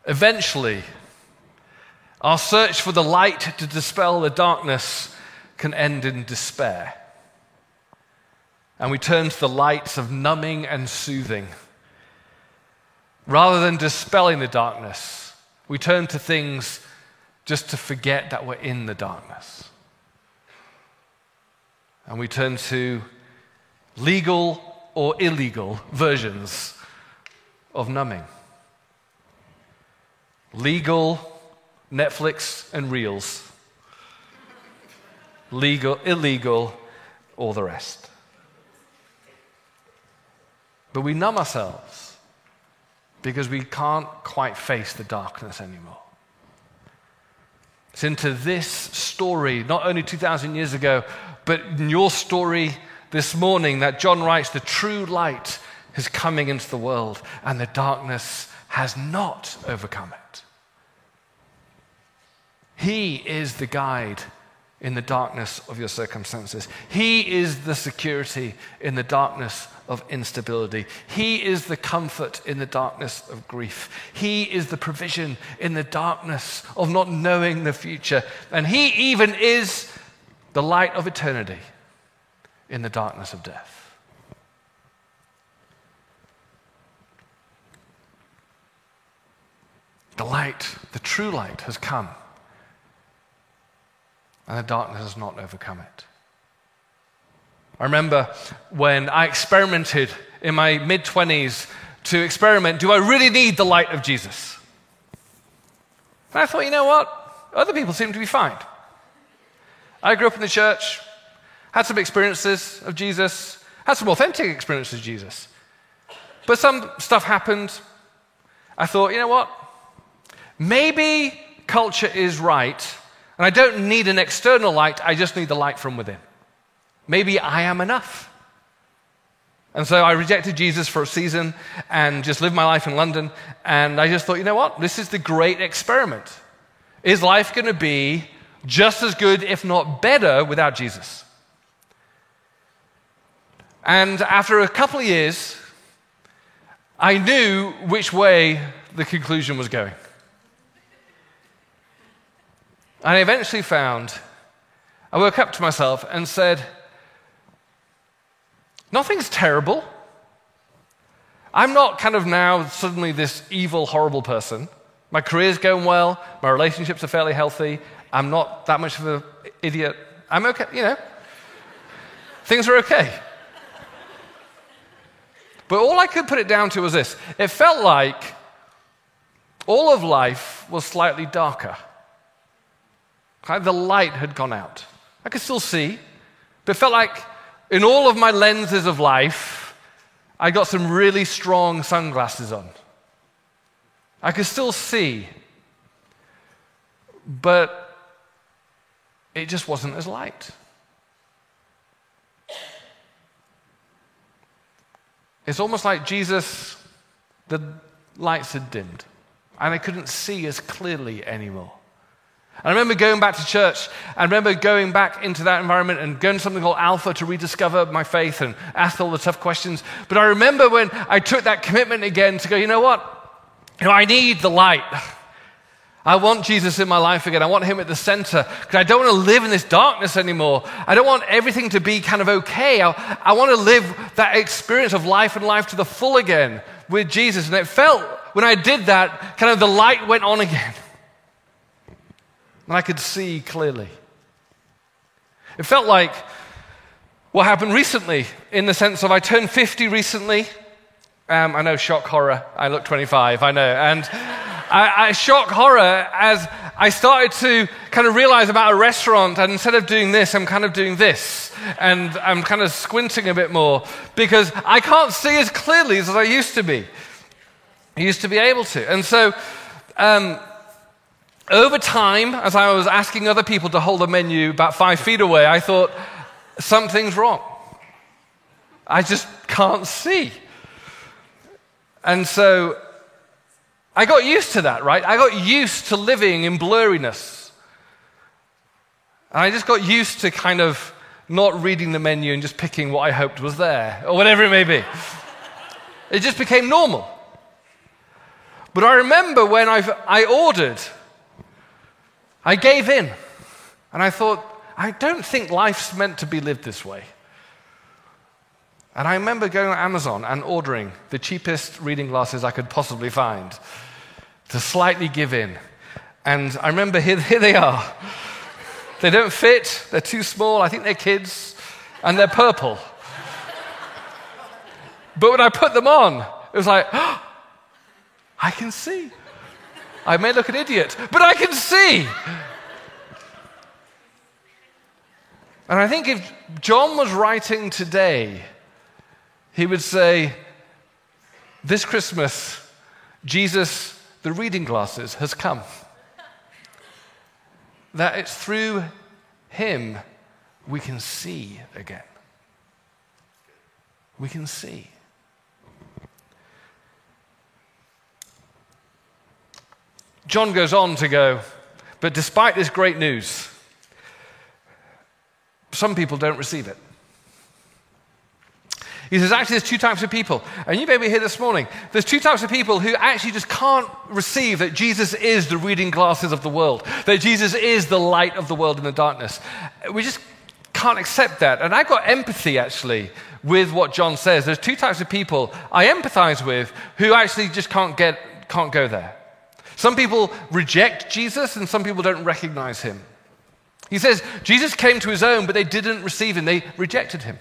Eventually, 0.07 0.83
our 2.21 2.39
search 2.39 2.81
for 2.81 2.93
the 2.93 3.03
light 3.03 3.41
to 3.59 3.67
dispel 3.67 4.21
the 4.21 4.31
darkness 4.31 5.15
can 5.57 5.75
end 5.75 6.05
in 6.05 6.25
despair. 6.25 6.95
And 8.79 8.91
we 8.91 8.99
turn 8.99 9.29
to 9.29 9.41
the 9.41 9.49
lights 9.49 9.99
of 9.99 10.11
numbing 10.11 10.67
and 10.67 10.89
soothing. 10.89 11.47
Rather 13.27 13.61
than 13.61 13.77
dispelling 13.77 14.41
the 14.41 14.49
darkness, 14.49 15.35
we 15.69 15.79
turn 15.79 16.07
to 16.09 16.19
things 16.19 16.81
just 17.45 17.71
to 17.71 17.77
forget 17.77 18.31
that 18.31 18.47
we're 18.47 18.55
in 18.55 18.87
the 18.87 18.95
darkness. 18.95 19.69
And 22.07 22.19
we 22.19 22.29
turn 22.29 22.57
to 22.57 23.03
legal 23.97 24.61
or 24.95 25.15
illegal 25.21 25.81
versions 25.93 26.77
of 27.75 27.89
numbing. 27.89 28.25
Legal 30.53 31.19
Netflix 31.93 32.73
and 32.73 32.91
Reels. 32.91 33.52
Legal, 35.53 36.01
illegal, 36.05 36.75
all 37.37 37.53
the 37.53 37.63
rest. 37.63 38.09
But 40.93 41.03
we 41.03 41.15
numb 41.15 41.39
ourselves 41.39 42.17
because 43.23 43.49
we 43.49 43.63
can't 43.63 44.09
quite 44.25 44.57
face 44.57 44.93
the 44.93 45.05
darkness 45.05 45.61
anymore. 45.61 45.99
It's 47.93 48.05
into 48.05 48.33
this 48.33 48.67
story, 48.67 49.63
not 49.63 49.87
only 49.87 50.03
2,000 50.03 50.55
years 50.55 50.73
ago, 50.73 51.05
but 51.45 51.61
in 51.61 51.91
your 51.91 52.11
story 52.11 52.75
this 53.11 53.35
morning, 53.35 53.81
that 53.81 54.01
John 54.01 54.23
writes 54.23 54.51
the 54.51 54.61
true 54.61 55.05
light 55.05 55.59
is 55.97 56.09
coming 56.09 56.49
into 56.49 56.69
the 56.71 56.79
world, 56.79 57.21
and 57.45 57.61
the 57.61 57.67
darkness 57.67 58.49
has 58.69 58.97
not 58.97 59.57
overcome 59.69 60.13
it. 60.13 60.43
He 62.77 63.17
is 63.17 63.57
the 63.57 63.67
guide 63.67 64.23
in 64.83 64.95
the 64.95 65.01
darkness 65.01 65.61
of 65.69 65.79
your 65.79 65.89
circumstances. 65.89 66.67
He 66.89 67.39
is 67.39 67.61
the 67.61 67.75
security 67.75 68.55
in 68.81 68.97
the 68.97 69.05
darkness 69.05 69.69
of 69.89 70.05
instability. 70.11 70.87
He 71.07 71.43
is 71.43 71.67
the 71.67 71.77
comfort 71.77 72.43
in 72.45 72.59
the 72.59 72.67
darkness 72.67 73.23
of 73.31 73.47
grief. 73.47 74.11
He 74.13 74.43
is 74.43 74.67
the 74.67 74.77
provision 74.77 75.37
in 75.61 75.75
the 75.75 75.85
darkness 75.85 76.65
of 76.77 76.91
not 76.91 77.09
knowing 77.09 77.63
the 77.63 77.73
future. 77.73 78.25
And 78.51 78.67
He 78.67 78.89
even 79.13 79.35
is 79.37 79.91
the 80.53 80.63
light 80.63 80.93
of 80.95 81.07
eternity 81.07 81.61
in 82.69 82.83
the 82.83 82.91
darkness 82.91 83.33
of 83.33 83.45
death. 83.45 83.79
The 90.17 90.25
light, 90.25 90.75
the 90.93 90.99
true 90.99 91.31
light, 91.31 91.63
has 91.63 91.79
come, 91.79 92.09
and 94.47 94.59
the 94.59 94.63
darkness 94.63 95.03
has 95.03 95.17
not 95.17 95.39
overcome 95.39 95.81
it. 95.81 96.05
I 97.79 97.85
remember 97.85 98.33
when 98.71 99.09
I 99.09 99.27
experimented 99.27 100.11
in 100.41 100.55
my 100.55 100.79
mid 100.79 101.05
20s 101.05 101.71
to 102.05 102.23
experiment 102.23 102.81
do 102.81 102.93
I 102.93 102.99
really 102.99 103.31
need 103.31 103.57
the 103.57 103.65
light 103.65 103.91
of 103.91 104.03
Jesus? 104.03 104.59
And 106.33 106.43
I 106.43 106.47
thought, 106.47 106.65
you 106.65 106.71
know 106.71 106.85
what? 106.85 107.51
Other 107.55 107.73
people 107.73 107.93
seem 107.93 108.13
to 108.13 108.19
be 108.19 108.27
fine. 108.27 108.57
I 110.03 110.15
grew 110.15 110.27
up 110.27 110.35
in 110.35 110.41
the 110.41 110.49
church, 110.49 111.01
had 111.71 111.87
some 111.87 111.99
experiences 111.99 112.83
of 112.85 112.95
Jesus, 112.95 113.63
had 113.85 113.95
some 113.95 114.09
authentic 114.09 114.47
experiences 114.47 114.99
of 114.99 115.05
Jesus. 115.05 115.49
But 116.47 116.59
some 116.59 116.91
stuff 116.99 117.25
happened. 117.25 117.79
I 118.77 118.87
thought, 118.87 119.13
you 119.13 119.19
know 119.19 119.29
what? 119.29 119.51
Maybe 120.59 121.39
culture 121.67 122.11
is 122.13 122.39
right, 122.39 122.81
and 123.39 123.47
I 123.47 123.51
don't 123.51 123.89
need 123.89 124.09
an 124.09 124.19
external 124.19 124.73
light, 124.73 125.05
I 125.05 125.15
just 125.15 125.37
need 125.37 125.49
the 125.49 125.57
light 125.57 125.79
from 125.79 125.97
within. 125.97 126.19
Maybe 127.09 127.39
I 127.39 127.63
am 127.63 127.81
enough. 127.81 128.29
And 129.75 129.87
so 129.87 130.03
I 130.03 130.13
rejected 130.13 130.57
Jesus 130.57 130.87
for 130.87 131.03
a 131.03 131.07
season 131.07 131.55
and 131.89 132.25
just 132.25 132.41
lived 132.43 132.55
my 132.55 132.65
life 132.65 132.87
in 132.87 132.95
London. 132.95 133.31
And 133.65 134.01
I 134.01 134.09
just 134.09 134.27
thought, 134.27 134.35
you 134.35 134.45
know 134.45 134.55
what? 134.55 134.81
This 134.81 134.99
is 134.99 135.09
the 135.09 135.19
great 135.19 135.61
experiment. 135.61 136.31
Is 137.03 137.23
life 137.23 137.55
going 137.55 137.67
to 137.67 137.75
be 137.75 138.25
just 138.67 139.03
as 139.03 139.15
good, 139.15 139.43
if 139.43 139.65
not 139.65 140.03
better, 140.03 140.45
without 140.45 140.75
Jesus? 140.75 141.25
And 143.85 144.21
after 144.21 144.61
a 144.61 144.69
couple 144.69 145.01
of 145.01 145.07
years, 145.07 145.57
I 146.99 147.19
knew 147.19 147.73
which 147.89 148.13
way 148.13 148.61
the 148.95 149.05
conclusion 149.05 149.59
was 149.59 149.69
going. 149.69 149.95
And 153.05 153.17
I 153.17 153.19
eventually 153.19 153.63
found, 153.63 154.15
I 155.13 155.19
woke 155.19 155.39
up 155.39 155.53
to 155.53 155.63
myself 155.63 156.05
and 156.11 156.27
said, 156.29 156.65
Nothing's 158.93 159.29
terrible. 159.31 159.83
I'm 161.55 161.73
not 161.73 161.99
kind 161.99 162.15
of 162.15 162.27
now 162.27 162.67
suddenly 162.67 163.13
this 163.13 163.43
evil, 163.51 163.87
horrible 163.87 164.23
person. 164.23 164.69
My 165.11 165.21
career's 165.21 165.59
going 165.59 165.85
well. 165.85 166.23
My 166.43 166.51
relationships 166.51 167.03
are 167.03 167.09
fairly 167.09 167.33
healthy. 167.33 167.79
I'm 168.13 168.31
not 168.31 168.67
that 168.67 168.81
much 168.81 168.99
of 168.99 169.07
an 169.07 169.23
idiot. 169.63 169.97
I'm 170.31 170.47
okay, 170.47 170.67
you 170.73 170.83
know. 170.83 170.97
Things 172.45 172.69
are 172.69 172.77
okay. 172.79 173.13
But 175.69 175.79
all 175.79 175.99
I 175.99 176.07
could 176.07 176.29
put 176.29 176.39
it 176.39 176.49
down 176.49 176.71
to 176.71 176.83
was 176.83 176.93
this 176.93 177.17
it 177.39 177.49
felt 177.49 177.83
like 177.83 178.23
all 179.67 179.95
of 179.95 180.03
life 180.03 180.67
was 180.71 180.85
slightly 180.85 181.27
darker. 181.27 181.77
Like 183.49 183.65
the 183.65 183.73
light 183.73 184.13
had 184.13 184.35
gone 184.35 184.53
out. 184.53 184.85
I 185.25 185.29
could 185.29 185.41
still 185.41 185.61
see, 185.61 185.99
but 186.65 186.77
it 186.77 186.79
felt 186.79 186.93
like 186.93 187.25
in 187.71 187.85
all 187.85 188.09
of 188.09 188.17
my 188.17 188.31
lenses 188.31 188.87
of 188.87 189.01
life, 189.01 189.75
I 190.39 190.51
got 190.51 190.67
some 190.67 190.91
really 190.91 191.25
strong 191.25 191.83
sunglasses 191.83 192.53
on. 192.53 192.69
I 194.23 194.33
could 194.33 194.47
still 194.47 194.73
see, 194.73 195.29
but 197.27 197.97
it 199.35 199.47
just 199.47 199.67
wasn't 199.67 199.97
as 199.97 200.07
light. 200.07 200.51
It's 205.47 205.59
almost 205.59 205.85
like 205.85 206.07
Jesus, 206.07 206.77
the 207.49 207.75
lights 208.17 208.53
had 208.53 208.71
dimmed, 208.71 209.05
and 209.59 209.75
I 209.75 209.79
couldn't 209.79 210.09
see 210.09 210.47
as 210.47 210.61
clearly 210.61 211.25
anymore. 211.27 211.73
I 212.65 212.69
remember 212.71 212.95
going 212.95 213.19
back 213.19 213.37
to 213.37 213.45
church. 213.45 213.89
I 214.17 214.25
remember 214.25 214.55
going 214.55 214.93
back 214.93 215.25
into 215.25 215.45
that 215.45 215.61
environment 215.61 215.99
and 215.99 216.21
going 216.21 216.37
to 216.37 216.41
something 216.41 216.63
called 216.63 216.77
Alpha 216.79 217.13
to 217.15 217.27
rediscover 217.27 217.87
my 217.87 218.05
faith 218.05 218.41
and 218.41 218.55
ask 218.75 219.01
all 219.01 219.11
the 219.11 219.19
tough 219.19 219.41
questions. 219.41 219.83
But 220.09 220.19
I 220.19 220.27
remember 220.27 220.69
when 220.69 220.91
I 221.09 221.19
took 221.19 221.45
that 221.45 221.63
commitment 221.63 222.05
again 222.05 222.39
to 222.39 222.49
go, 222.49 222.57
you 222.57 222.69
know 222.69 222.81
what? 222.81 223.09
You 223.81 223.87
know, 223.87 223.93
I 223.93 224.05
need 224.05 224.41
the 224.41 224.51
light. 224.51 224.85
I 226.05 226.17
want 226.17 226.45
Jesus 226.45 226.79
in 226.79 226.89
my 226.89 226.99
life 226.99 227.27
again. 227.27 227.43
I 227.43 227.47
want 227.47 227.65
him 227.65 227.81
at 227.81 227.89
the 227.89 227.97
center 227.97 228.47
because 228.61 228.75
I 228.75 228.83
don't 228.85 229.05
want 229.05 229.13
to 229.13 229.33
live 229.33 229.45
in 229.45 229.51
this 229.51 229.65
darkness 229.65 230.17
anymore. 230.17 230.63
I 230.87 230.95
don't 230.95 231.07
want 231.07 231.25
everything 231.29 231.71
to 231.71 231.81
be 231.81 232.01
kind 232.01 232.23
of 232.23 232.29
okay. 232.29 232.81
I, 232.81 233.19
I 233.23 233.33
want 233.33 233.51
to 233.51 233.57
live 233.57 233.85
that 234.17 234.37
experience 234.37 234.93
of 234.93 235.05
life 235.05 235.35
and 235.37 235.45
life 235.45 235.69
to 235.69 235.77
the 235.77 235.85
full 235.85 236.17
again 236.17 236.61
with 236.89 237.09
Jesus. 237.09 237.47
And 237.47 237.57
it 237.57 237.67
felt, 237.67 238.03
when 238.35 238.45
I 238.45 238.55
did 238.55 238.87
that, 238.87 239.37
kind 239.37 239.53
of 239.53 239.59
the 239.59 239.67
light 239.67 240.07
went 240.07 240.23
on 240.23 240.41
again 240.41 240.75
and 242.67 242.77
I 242.77 242.83
could 242.83 242.99
see 242.99 243.41
clearly. 243.41 243.89
It 245.59 245.65
felt 245.65 245.87
like 245.87 246.15
what 247.33 247.45
happened 247.45 247.73
recently, 247.73 248.27
in 248.51 248.67
the 248.67 248.75
sense 248.75 249.03
of 249.03 249.11
I 249.11 249.19
turned 249.19 249.51
50 249.51 249.89
recently. 249.89 250.47
Um, 251.29 251.57
I 251.57 251.63
know, 251.63 251.77
shock 251.77 252.07
horror. 252.07 252.45
I 252.57 252.69
look 252.69 252.85
25, 252.85 253.43
I 253.43 253.51
know. 253.53 253.61
And 253.61 254.05
I, 254.13 255.09
I 255.09 255.13
shock 255.13 255.49
horror 255.49 255.79
as 255.79 256.47
I 256.77 256.89
started 256.89 257.33
to 257.41 257.69
kind 257.91 258.07
of 258.07 258.15
realize 258.15 258.49
about 258.49 258.73
a 258.73 258.75
restaurant, 258.75 259.39
and 259.39 259.53
instead 259.53 259.75
of 259.75 259.87
doing 259.87 260.13
this, 260.13 260.35
I'm 260.35 260.47
kind 260.47 260.65
of 260.65 260.73
doing 260.73 260.97
this. 260.97 261.53
And 261.79 262.11
I'm 262.19 262.43
kind 262.43 262.63
of 262.63 262.73
squinting 262.73 263.29
a 263.29 263.35
bit 263.35 263.51
more 263.51 263.85
because 264.15 264.51
I 264.65 264.81
can't 264.81 265.13
see 265.13 265.37
as 265.39 265.51
clearly 265.51 265.99
as 265.99 266.09
I 266.09 266.23
used 266.23 266.55
to 266.55 266.63
be. 266.63 266.87
I 267.97 268.01
used 268.01 268.23
to 268.23 268.29
be 268.29 268.39
able 268.39 268.65
to. 268.65 268.91
And 268.91 269.05
so, 269.05 269.35
um, 269.97 270.39
over 271.51 271.79
time, 271.79 272.35
as 272.35 272.55
I 272.55 272.73
was 272.73 272.87
asking 272.87 273.29
other 273.29 273.43
people 273.43 273.69
to 273.71 273.81
hold 273.81 274.03
a 274.03 274.07
menu 274.07 274.51
about 274.51 274.75
five 274.75 275.01
feet 275.01 275.21
away, 275.21 275.47
I 275.47 275.61
thought, 275.61 275.91
something's 276.59 277.17
wrong. 277.17 277.41
I 278.87 279.03
just 279.03 279.27
can't 279.47 279.87
see. 279.87 280.33
And 282.05 282.27
so 282.27 282.77
I 283.95 284.07
got 284.07 284.25
used 284.25 284.53
to 284.53 284.63
that, 284.63 284.85
right? 284.85 285.05
I 285.05 285.17
got 285.17 285.35
used 285.45 285.87
to 285.89 285.97
living 285.97 286.45
in 286.45 286.59
blurriness. 286.59 287.51
And 289.31 289.41
I 289.41 289.51
just 289.51 289.67
got 289.67 289.85
used 289.85 290.21
to 290.21 290.31
kind 290.31 290.61
of 290.61 290.95
not 291.29 291.63
reading 291.63 291.93
the 291.93 291.99
menu 291.99 292.33
and 292.33 292.43
just 292.43 292.57
picking 292.57 292.93
what 292.93 293.01
I 293.01 293.13
hoped 293.13 293.41
was 293.41 293.57
there, 293.57 294.03
or 294.07 294.15
whatever 294.15 294.45
it 294.45 294.51
may 294.51 294.65
be. 294.65 294.85
it 296.11 296.21
just 296.21 296.39
became 296.39 296.69
normal. 296.69 297.09
But 298.75 298.85
I 298.85 298.95
remember 298.95 299.45
when 299.45 299.69
I've, 299.69 299.91
I 300.07 300.25
ordered 300.25 300.81
I 302.45 302.57
gave 302.57 302.89
in. 302.89 303.11
And 303.93 304.03
I 304.03 304.11
thought, 304.11 304.45
I 304.77 304.91
don't 304.91 305.25
think 305.25 305.51
life's 305.51 305.95
meant 305.95 306.19
to 306.19 306.27
be 306.27 306.41
lived 306.41 306.65
this 306.65 306.85
way. 306.85 307.05
And 308.95 309.09
I 309.09 309.15
remember 309.15 309.49
going 309.49 309.69
on 309.69 309.79
Amazon 309.79 310.25
and 310.25 310.43
ordering 310.43 310.93
the 311.11 311.19
cheapest 311.19 311.81
reading 311.81 312.09
glasses 312.09 312.45
I 312.45 312.51
could 312.51 312.69
possibly 312.69 313.11
find 313.11 313.59
to 314.51 314.61
slightly 314.61 315.09
give 315.09 315.33
in. 315.33 315.59
And 316.25 316.57
I 316.61 316.69
remember 316.69 317.01
here, 317.01 317.19
here 317.21 317.41
they 317.41 317.55
are. 317.55 317.83
They 319.01 319.11
don't 319.11 319.33
fit, 319.33 319.87
they're 319.91 320.01
too 320.01 320.23
small, 320.23 320.63
I 320.63 320.69
think 320.69 320.85
they're 320.85 320.95
kids, 320.95 321.57
and 322.05 322.19
they're 322.19 322.29
purple. 322.29 322.79
but 325.17 325.31
when 325.31 325.41
I 325.41 325.49
put 325.49 325.75
them 325.75 325.89
on, 325.89 326.21
it 326.21 326.57
was 326.57 326.67
like, 326.67 326.87
oh, 326.93 327.23
I 328.43 328.51
can 328.51 328.71
see. 328.71 329.11
I 330.05 330.17
may 330.17 330.33
look 330.33 330.49
an 330.49 330.57
idiot, 330.57 330.97
but 331.11 331.23
I 331.23 331.35
can 331.35 331.53
see. 331.53 332.07
And 335.69 335.79
I 335.79 335.87
think 335.89 336.09
if 336.09 336.33
John 336.61 336.97
was 336.97 337.13
writing 337.13 337.71
today, 337.71 338.43
he 339.53 339.67
would 339.67 339.83
say, 339.83 340.35
This 341.63 341.85
Christmas, 341.85 342.61
Jesus, 343.25 343.99
the 344.23 344.33
reading 344.33 344.65
glasses, 344.65 345.15
has 345.15 345.35
come. 345.35 345.61
That 347.95 348.19
it's 348.19 348.35
through 348.35 348.85
him 349.51 349.99
we 350.67 350.81
can 350.81 350.99
see 350.99 351.61
again. 351.75 352.03
We 354.19 354.29
can 354.29 354.47
see. 354.47 354.89
John 360.27 360.53
goes 360.53 360.73
on 360.73 360.97
to 360.97 361.09
go, 361.09 361.41
but 362.01 362.15
despite 362.15 362.55
this 362.55 362.71
great 362.71 362.99
news, 362.99 363.49
some 365.73 365.95
people 365.95 366.17
don't 366.17 366.39
receive 366.39 366.69
it. 366.69 366.77
He 369.11 369.19
says, 369.19 369.31
actually, 369.31 369.59
there's 369.59 369.69
two 369.69 369.77
types 369.77 370.03
of 370.03 370.11
people. 370.11 370.43
And 370.67 370.81
you 370.81 370.87
may 370.87 370.97
be 370.97 371.11
here 371.11 371.21
this 371.21 371.39
morning. 371.39 371.69
There's 371.93 372.07
two 372.07 372.19
types 372.19 372.43
of 372.43 372.49
people 372.49 372.81
who 372.81 372.95
actually 372.95 373.33
just 373.33 373.47
can't 373.47 373.87
receive 374.09 374.61
that 374.61 374.73
Jesus 374.73 375.13
is 375.13 375.49
the 375.49 375.59
reading 375.59 375.91
glasses 375.91 376.33
of 376.33 376.43
the 376.43 376.49
world, 376.49 376.83
that 377.05 377.21
Jesus 377.21 377.53
is 377.53 377.89
the 377.89 378.01
light 378.01 378.37
of 378.37 378.49
the 378.49 378.55
world 378.55 378.79
in 378.79 378.85
the 378.85 378.93
darkness. 378.93 379.39
We 379.93 380.03
just 380.03 380.19
can't 380.73 380.99
accept 380.99 381.41
that. 381.41 381.61
And 381.61 381.75
I've 381.75 381.89
got 381.89 382.09
empathy, 382.09 382.59
actually, 382.59 383.11
with 383.45 383.71
what 383.71 383.93
John 383.93 384.17
says. 384.17 384.47
There's 384.47 384.59
two 384.59 384.77
types 384.77 385.03
of 385.03 385.11
people 385.11 385.53
I 385.71 385.89
empathize 385.89 386.43
with 386.43 386.73
who 386.97 387.13
actually 387.13 387.49
just 387.49 387.69
can't, 387.69 387.95
get, 387.99 388.49
can't 388.49 388.73
go 388.73 388.89
there. 388.89 389.15
Some 389.83 389.97
people 389.97 390.31
reject 390.53 391.11
Jesus 391.11 391.57
and 391.57 391.69
some 391.69 391.83
people 391.83 392.05
don't 392.05 392.23
recognize 392.23 392.81
him. 392.81 393.03
He 393.91 393.99
says 393.99 394.23
Jesus 394.45 394.77
came 394.77 395.01
to 395.01 395.11
his 395.11 395.25
own, 395.25 395.45
but 395.45 395.57
they 395.57 395.65
didn't 395.65 396.05
receive 396.05 396.37
him, 396.37 396.45
they 396.45 396.63
rejected 396.77 397.25
him. 397.25 397.37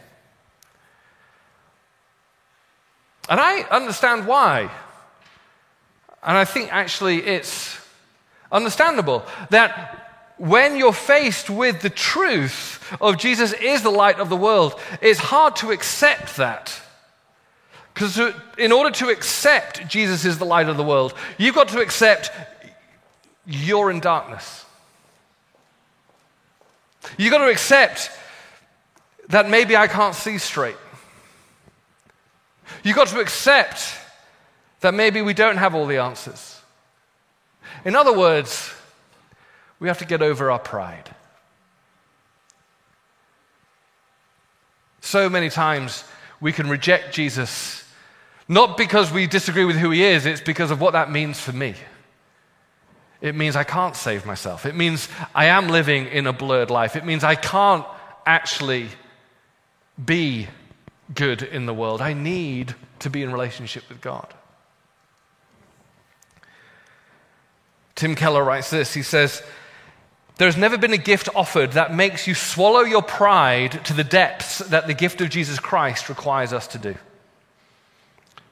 And 3.30 3.40
I 3.40 3.62
understand 3.70 4.26
why. 4.26 4.72
And 6.24 6.36
I 6.36 6.46
think 6.46 6.74
actually 6.74 7.22
it's 7.22 7.80
understandable 8.52 9.24
that 9.52 10.34
when 10.40 10.78
you're 10.78 10.94
faced 10.94 11.48
with 11.48 11.84
the 11.84 11.92
truth 11.92 12.92
of 13.00 13.20
Jesus 13.20 13.54
is 13.54 13.84
the 13.84 13.92
light 13.92 14.20
of 14.20 14.30
the 14.30 14.36
world, 14.36 14.80
it's 15.00 15.20
hard 15.20 15.58
to 15.58 15.70
accept 15.70 16.38
that. 16.38 16.82
Because 17.94 18.20
in 18.58 18.72
order 18.72 18.92
to 18.92 19.10
accept 19.10 19.88
Jesus 19.88 20.26
is 20.26 20.38
the 20.38 20.46
light 20.46 20.70
of 20.70 20.78
the 20.78 20.84
world, 20.84 21.14
you've 21.38 21.56
got 21.56 21.68
to 21.70 21.82
accept 21.82 22.32
you're 23.46 23.92
in 23.92 24.00
darkness. 24.00 24.66
You've 27.18 27.32
got 27.32 27.40
to 27.40 27.50
accept 27.50 28.12
that 29.30 29.50
maybe 29.50 29.76
I 29.76 29.88
can't 29.88 30.16
see 30.16 30.38
straight. 30.38 30.78
You've 32.84 32.96
got 32.96 33.08
to 33.10 33.20
accept 33.20 33.96
that 34.82 34.94
maybe 34.94 35.22
we 35.22 35.34
don't 35.34 35.58
have 35.58 35.76
all 35.76 35.86
the 35.86 35.98
answers. 35.98 36.60
In 37.86 37.96
other 37.96 38.18
words, 38.18 38.74
we 39.80 39.88
have 39.88 39.98
to 40.00 40.06
get 40.06 40.22
over 40.22 40.52
our 40.52 40.60
pride. 40.60 41.14
So 45.02 45.30
many 45.30 45.50
times 45.50 46.04
we 46.42 46.52
can 46.52 46.68
reject 46.68 47.14
Jesus, 47.14 47.88
not 48.48 48.76
because 48.76 49.12
we 49.12 49.28
disagree 49.28 49.64
with 49.64 49.78
who 49.78 49.92
he 49.92 50.04
is, 50.04 50.26
it's 50.26 50.42
because 50.42 50.72
of 50.72 50.82
what 50.82 50.94
that 50.94 51.12
means 51.12 51.40
for 51.40 51.54
me. 51.54 51.76
It 53.22 53.36
means 53.36 53.56
I 53.56 53.64
can't 53.64 53.96
save 53.96 54.26
myself. 54.26 54.66
It 54.66 54.76
means 54.76 55.08
I 55.36 55.46
am 55.46 55.68
living 55.68 56.08
in 56.08 56.26
a 56.26 56.34
blurred 56.34 56.72
life. 56.72 56.96
It 56.96 57.06
means 57.06 57.24
I 57.24 57.36
can't 57.36 57.86
actually 58.26 58.88
be 60.04 60.48
good 61.14 61.44
in 61.44 61.68
the 61.68 61.74
world. 61.74 62.02
I 62.02 62.14
need 62.14 62.74
to 63.00 63.12
be 63.12 63.22
in 63.22 63.32
relationship 63.32 63.88
with 63.90 64.02
God. 64.02 64.34
Tim 67.94 68.16
Keller 68.16 68.44
writes 68.44 68.72
this 68.72 68.96
he 68.96 69.04
says, 69.04 69.44
There's 70.42 70.58
never 70.58 70.76
been 70.76 70.92
a 70.92 70.98
gift 70.98 71.30
offered 71.36 71.74
that 71.74 71.94
makes 71.94 72.26
you 72.26 72.34
swallow 72.34 72.80
your 72.80 73.04
pride 73.04 73.86
to 73.86 73.94
the 73.94 74.04
depths 74.04 74.58
that 74.58 74.88
the 74.88 74.96
gift 74.96 75.22
of 75.22 75.30
Jesus 75.30 75.60
Christ 75.60 76.10
requires 76.10 76.52
us 76.52 76.66
to 76.70 76.80
do. 76.80 76.96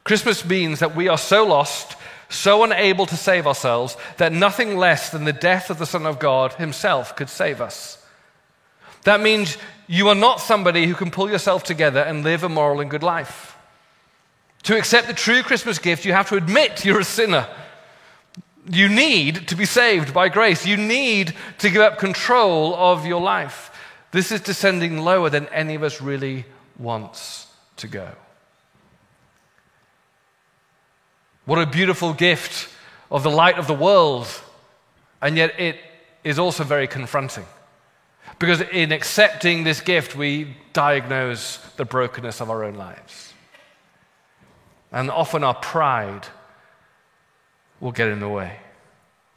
Christmas 0.04 0.44
means 0.44 0.78
that 0.78 0.94
we 0.94 1.08
are 1.08 1.18
so 1.18 1.44
lost 1.44 1.96
so 2.28 2.62
unable 2.62 3.06
to 3.06 3.16
save 3.16 3.44
ourselves 3.44 3.96
that 4.18 4.32
nothing 4.32 4.76
less 4.76 5.10
than 5.10 5.24
the 5.24 5.32
death 5.32 5.68
of 5.68 5.80
the 5.80 5.84
Son 5.84 6.06
of 6.06 6.20
God 6.20 6.52
himself 6.52 7.16
could 7.16 7.28
save 7.28 7.60
us. 7.60 8.00
That 9.02 9.20
means 9.20 9.58
you 9.88 10.06
are 10.10 10.14
not 10.14 10.40
somebody 10.40 10.86
who 10.86 10.94
can 10.94 11.10
pull 11.10 11.28
yourself 11.28 11.64
together 11.64 12.02
and 12.02 12.22
live 12.22 12.44
a 12.44 12.48
moral 12.48 12.80
and 12.80 12.88
good 12.88 13.02
life. 13.02 13.56
To 14.62 14.78
accept 14.78 15.08
the 15.08 15.12
true 15.12 15.42
Christmas 15.42 15.80
gift, 15.80 16.04
you 16.04 16.12
have 16.12 16.28
to 16.28 16.36
admit 16.36 16.84
you're 16.84 17.00
a 17.00 17.04
sinner. 17.04 17.48
You 18.68 18.88
need 18.88 19.48
to 19.48 19.56
be 19.56 19.64
saved 19.64 20.12
by 20.12 20.28
grace. 20.28 20.66
You 20.66 20.76
need 20.76 21.34
to 21.58 21.70
give 21.70 21.80
up 21.80 21.98
control 21.98 22.74
of 22.74 23.06
your 23.06 23.20
life. 23.20 23.70
This 24.12 24.32
is 24.32 24.40
descending 24.40 24.98
lower 24.98 25.30
than 25.30 25.46
any 25.48 25.74
of 25.74 25.82
us 25.82 26.00
really 26.00 26.44
wants 26.78 27.46
to 27.76 27.88
go. 27.88 28.10
What 31.46 31.58
a 31.58 31.66
beautiful 31.66 32.12
gift 32.12 32.68
of 33.10 33.22
the 33.22 33.30
light 33.30 33.58
of 33.58 33.66
the 33.66 33.74
world. 33.74 34.26
And 35.22 35.36
yet 35.36 35.58
it 35.58 35.76
is 36.22 36.38
also 36.38 36.64
very 36.64 36.86
confronting. 36.86 37.46
Because 38.38 38.60
in 38.60 38.92
accepting 38.92 39.64
this 39.64 39.80
gift, 39.80 40.14
we 40.14 40.56
diagnose 40.72 41.58
the 41.76 41.84
brokenness 41.84 42.40
of 42.40 42.50
our 42.50 42.64
own 42.64 42.74
lives. 42.74 43.32
And 44.92 45.10
often 45.10 45.44
our 45.44 45.54
pride 45.54 46.26
will 47.80 47.92
get 47.92 48.08
in 48.08 48.20
the 48.20 48.28
way. 48.28 48.58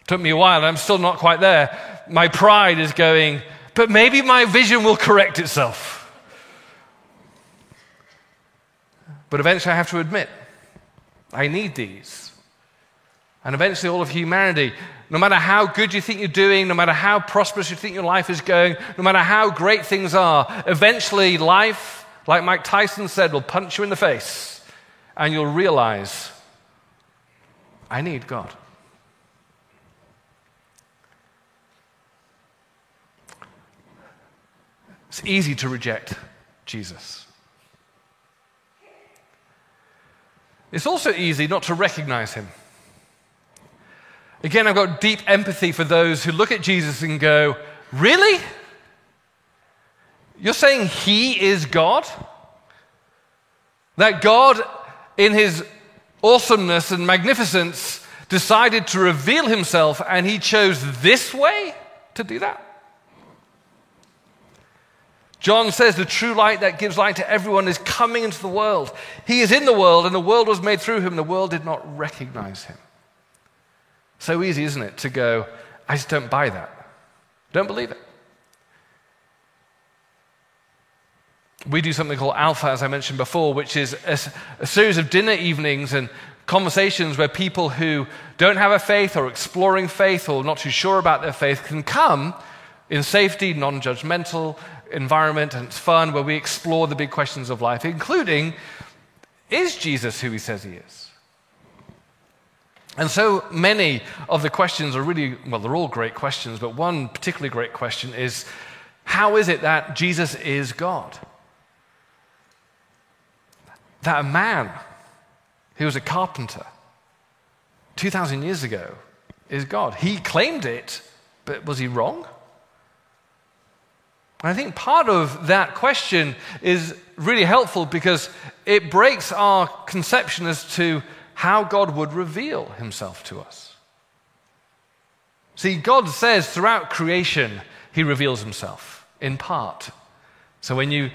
It 0.02 0.08
took 0.08 0.22
me 0.22 0.30
a 0.30 0.38
while, 0.38 0.64
I'm 0.64 0.78
still 0.78 0.98
not 0.98 1.18
quite 1.18 1.40
there. 1.40 2.04
My 2.10 2.28
pride 2.28 2.80
is 2.80 2.94
going, 2.94 3.42
but 3.74 3.90
maybe 3.90 4.22
my 4.22 4.46
vision 4.46 4.84
will 4.84 4.98
correct 4.98 5.40
itself. 5.40 6.00
But 9.30 9.40
eventually 9.40 9.72
I 9.72 9.78
have 9.78 9.90
to 9.90 10.00
admit, 10.00 10.30
I 11.32 11.48
need 11.48 11.74
these. 11.74 12.32
And 13.46 13.56
eventually, 13.56 13.90
all 13.90 14.02
of 14.02 14.10
humanity, 14.10 14.74
no 15.10 15.18
matter 15.18 15.36
how 15.36 15.68
good 15.68 15.94
you 15.94 16.00
think 16.00 16.20
you're 16.20 16.30
doing, 16.30 16.68
no 16.68 16.74
matter 16.74 16.94
how 16.94 17.20
prosperous 17.20 17.70
you 17.70 17.76
think 17.76 17.94
your 17.94 18.04
life 18.04 18.30
is 18.30 18.40
going, 18.40 18.78
no 18.98 19.04
matter 19.04 19.20
how 19.20 19.50
great 19.50 19.86
things 19.86 20.16
are, 20.16 20.64
eventually 20.66 21.38
life, 21.38 22.06
like 22.26 22.44
Mike 22.44 22.64
Tyson 22.64 23.08
said, 23.10 23.34
will 23.34 23.42
punch 23.42 23.78
you 23.78 23.84
in 23.84 23.90
the 23.90 23.98
face 23.98 24.64
and 25.18 25.34
you'll 25.34 25.46
realize, 25.46 26.32
I 27.94 28.02
need 28.02 28.26
God. 28.26 28.52
It's 35.10 35.24
easy 35.24 35.54
to 35.54 35.70
reject 35.70 36.16
Jesus. 36.66 37.28
It's 40.72 40.88
also 40.88 41.12
easy 41.12 41.46
not 41.46 41.62
to 41.64 41.76
recognize 41.76 42.34
him. 42.34 42.48
Again, 44.44 44.66
I've 44.66 44.74
got 44.74 45.00
deep 45.00 45.20
empathy 45.28 45.72
for 45.72 45.84
those 45.84 46.24
who 46.24 46.32
look 46.32 46.52
at 46.52 46.64
Jesus 46.64 47.04
and 47.04 47.20
go, 47.20 47.56
Really? 47.92 48.42
You're 50.40 50.56
saying 50.56 50.88
he 50.88 51.40
is 51.40 51.68
God? 51.68 52.08
That 53.98 54.24
God, 54.24 54.60
in 55.16 55.34
his 55.34 55.64
awesomeness 56.24 56.92
and 56.92 57.06
magnificence, 57.06 58.06
decided 58.30 58.88
to 58.88 59.00
reveal 59.00 59.46
himself 59.46 60.02
and 60.08 60.26
he 60.26 60.40
chose 60.40 61.02
this 61.02 61.34
way 61.34 61.76
to 62.16 62.24
do 62.24 62.40
that? 62.40 62.74
John 65.44 65.74
says 65.74 65.98
the 65.98 66.06
true 66.06 66.34
light 66.34 66.62
that 66.62 66.80
gives 66.80 66.98
light 66.98 67.18
to 67.18 67.30
everyone 67.30 67.68
is 67.68 67.78
coming 67.78 68.24
into 68.24 68.42
the 68.42 68.48
world. 68.48 68.96
He 69.28 69.42
is 69.42 69.52
in 69.52 69.66
the 69.66 69.78
world, 69.78 70.06
and 70.06 70.16
the 70.16 70.20
world 70.22 70.48
was 70.48 70.62
made 70.62 70.80
through 70.80 71.02
him. 71.02 71.18
The 71.18 71.22
world 71.24 71.52
did 71.52 71.66
not 71.66 71.98
recognize 71.98 72.64
him. 72.64 72.78
So 74.20 74.42
easy, 74.42 74.64
isn't 74.64 74.82
it, 74.82 74.96
to 75.00 75.10
go, 75.10 75.46
I 75.90 75.98
just 75.98 76.08
don't 76.08 76.32
buy 76.32 76.50
that. 76.50 76.88
Don't 77.52 77.68
believe 77.68 77.92
it. 77.92 77.98
We 81.70 81.82
do 81.82 81.94
something 81.94 82.18
called 82.18 82.36
Alpha, 82.36 82.68
as 82.68 82.84
I 82.84 82.88
mentioned 82.88 83.18
before, 83.18 83.54
which 83.54 83.78
is 83.78 83.96
a, 84.06 84.20
a 84.60 84.68
series 84.68 84.98
of 84.98 85.10
dinner 85.10 85.32
evenings 85.32 85.94
and 85.94 86.10
conversations 86.46 87.18
where 87.18 87.30
people 87.30 87.70
who 87.70 88.06
don't 88.38 88.58
have 88.58 88.72
a 88.72 88.80
faith 88.80 89.16
or 89.16 89.28
exploring 89.28 89.88
faith 89.88 90.28
or 90.28 90.44
not 90.44 90.58
too 90.58 90.70
sure 90.70 91.00
about 91.00 91.22
their 91.22 91.32
faith 91.34 91.64
can 91.64 91.84
come 91.84 92.34
in 92.90 93.02
safety, 93.02 93.54
non 93.54 93.80
judgmental, 93.80 94.58
environment 94.92 95.54
and 95.54 95.68
it's 95.68 95.78
fun 95.78 96.14
where 96.14 96.24
we 96.24 96.36
explore 96.36 96.88
the 96.88 96.96
big 96.96 97.12
questions 97.12 97.50
of 97.50 97.62
life, 97.62 97.84
including 97.84 98.54
is 99.50 99.78
Jesus 99.78 100.22
who 100.22 100.32
he 100.32 100.38
says 100.38 100.64
he 100.64 100.74
is? 100.74 101.10
And 102.98 103.10
so 103.10 103.44
many 103.52 104.04
of 104.30 104.44
the 104.44 104.50
questions 104.50 104.96
are 104.96 105.02
really, 105.02 105.36
well, 105.48 105.60
they're 105.60 105.76
all 105.76 105.88
great 105.88 106.14
questions, 106.14 106.60
but 106.60 106.76
one 106.76 107.10
particularly 107.10 107.50
great 107.50 107.74
question 107.74 108.14
is 108.14 108.46
how 109.04 109.36
is 109.36 109.50
it 109.50 109.62
that 109.62 109.96
Jesus 109.96 110.36
is 110.36 110.74
God? 110.74 111.18
That 114.04 114.20
a 114.20 114.24
man 114.24 114.70
who 115.76 115.86
was 115.86 115.96
a 115.96 116.02
carpenter 116.02 116.66
2,000 117.96 118.44
years 118.44 118.64
ago 118.64 118.96
is 119.50 119.66
God. 119.66 119.96
He 119.96 120.18
claimed 120.18 120.66
it, 120.66 121.02
but 121.46 121.66
was 121.66 121.78
he 121.78 121.88
wrong? 121.88 122.26
I 124.42 124.54
think 124.54 124.76
part 124.76 125.08
of 125.08 125.48
that 125.48 125.76
question 125.76 126.36
is 126.62 126.96
really 127.16 127.46
helpful 127.46 127.86
because 127.86 128.30
it 128.66 128.92
breaks 128.92 129.32
our 129.32 129.68
conception 129.68 130.48
as 130.48 130.76
to 130.76 131.02
how 131.34 131.64
God 131.64 131.96
would 131.96 132.14
reveal 132.14 132.66
himself 132.72 133.24
to 133.26 133.40
us. 133.40 133.76
See, 135.56 135.78
God 135.78 136.10
says 136.10 136.50
throughout 136.50 136.90
creation, 136.90 137.62
he 137.94 138.04
reveals 138.04 138.42
himself 138.42 139.08
in 139.22 139.38
part. 139.38 139.92
So 140.62 140.76
when 140.76 140.92
you 140.92 141.10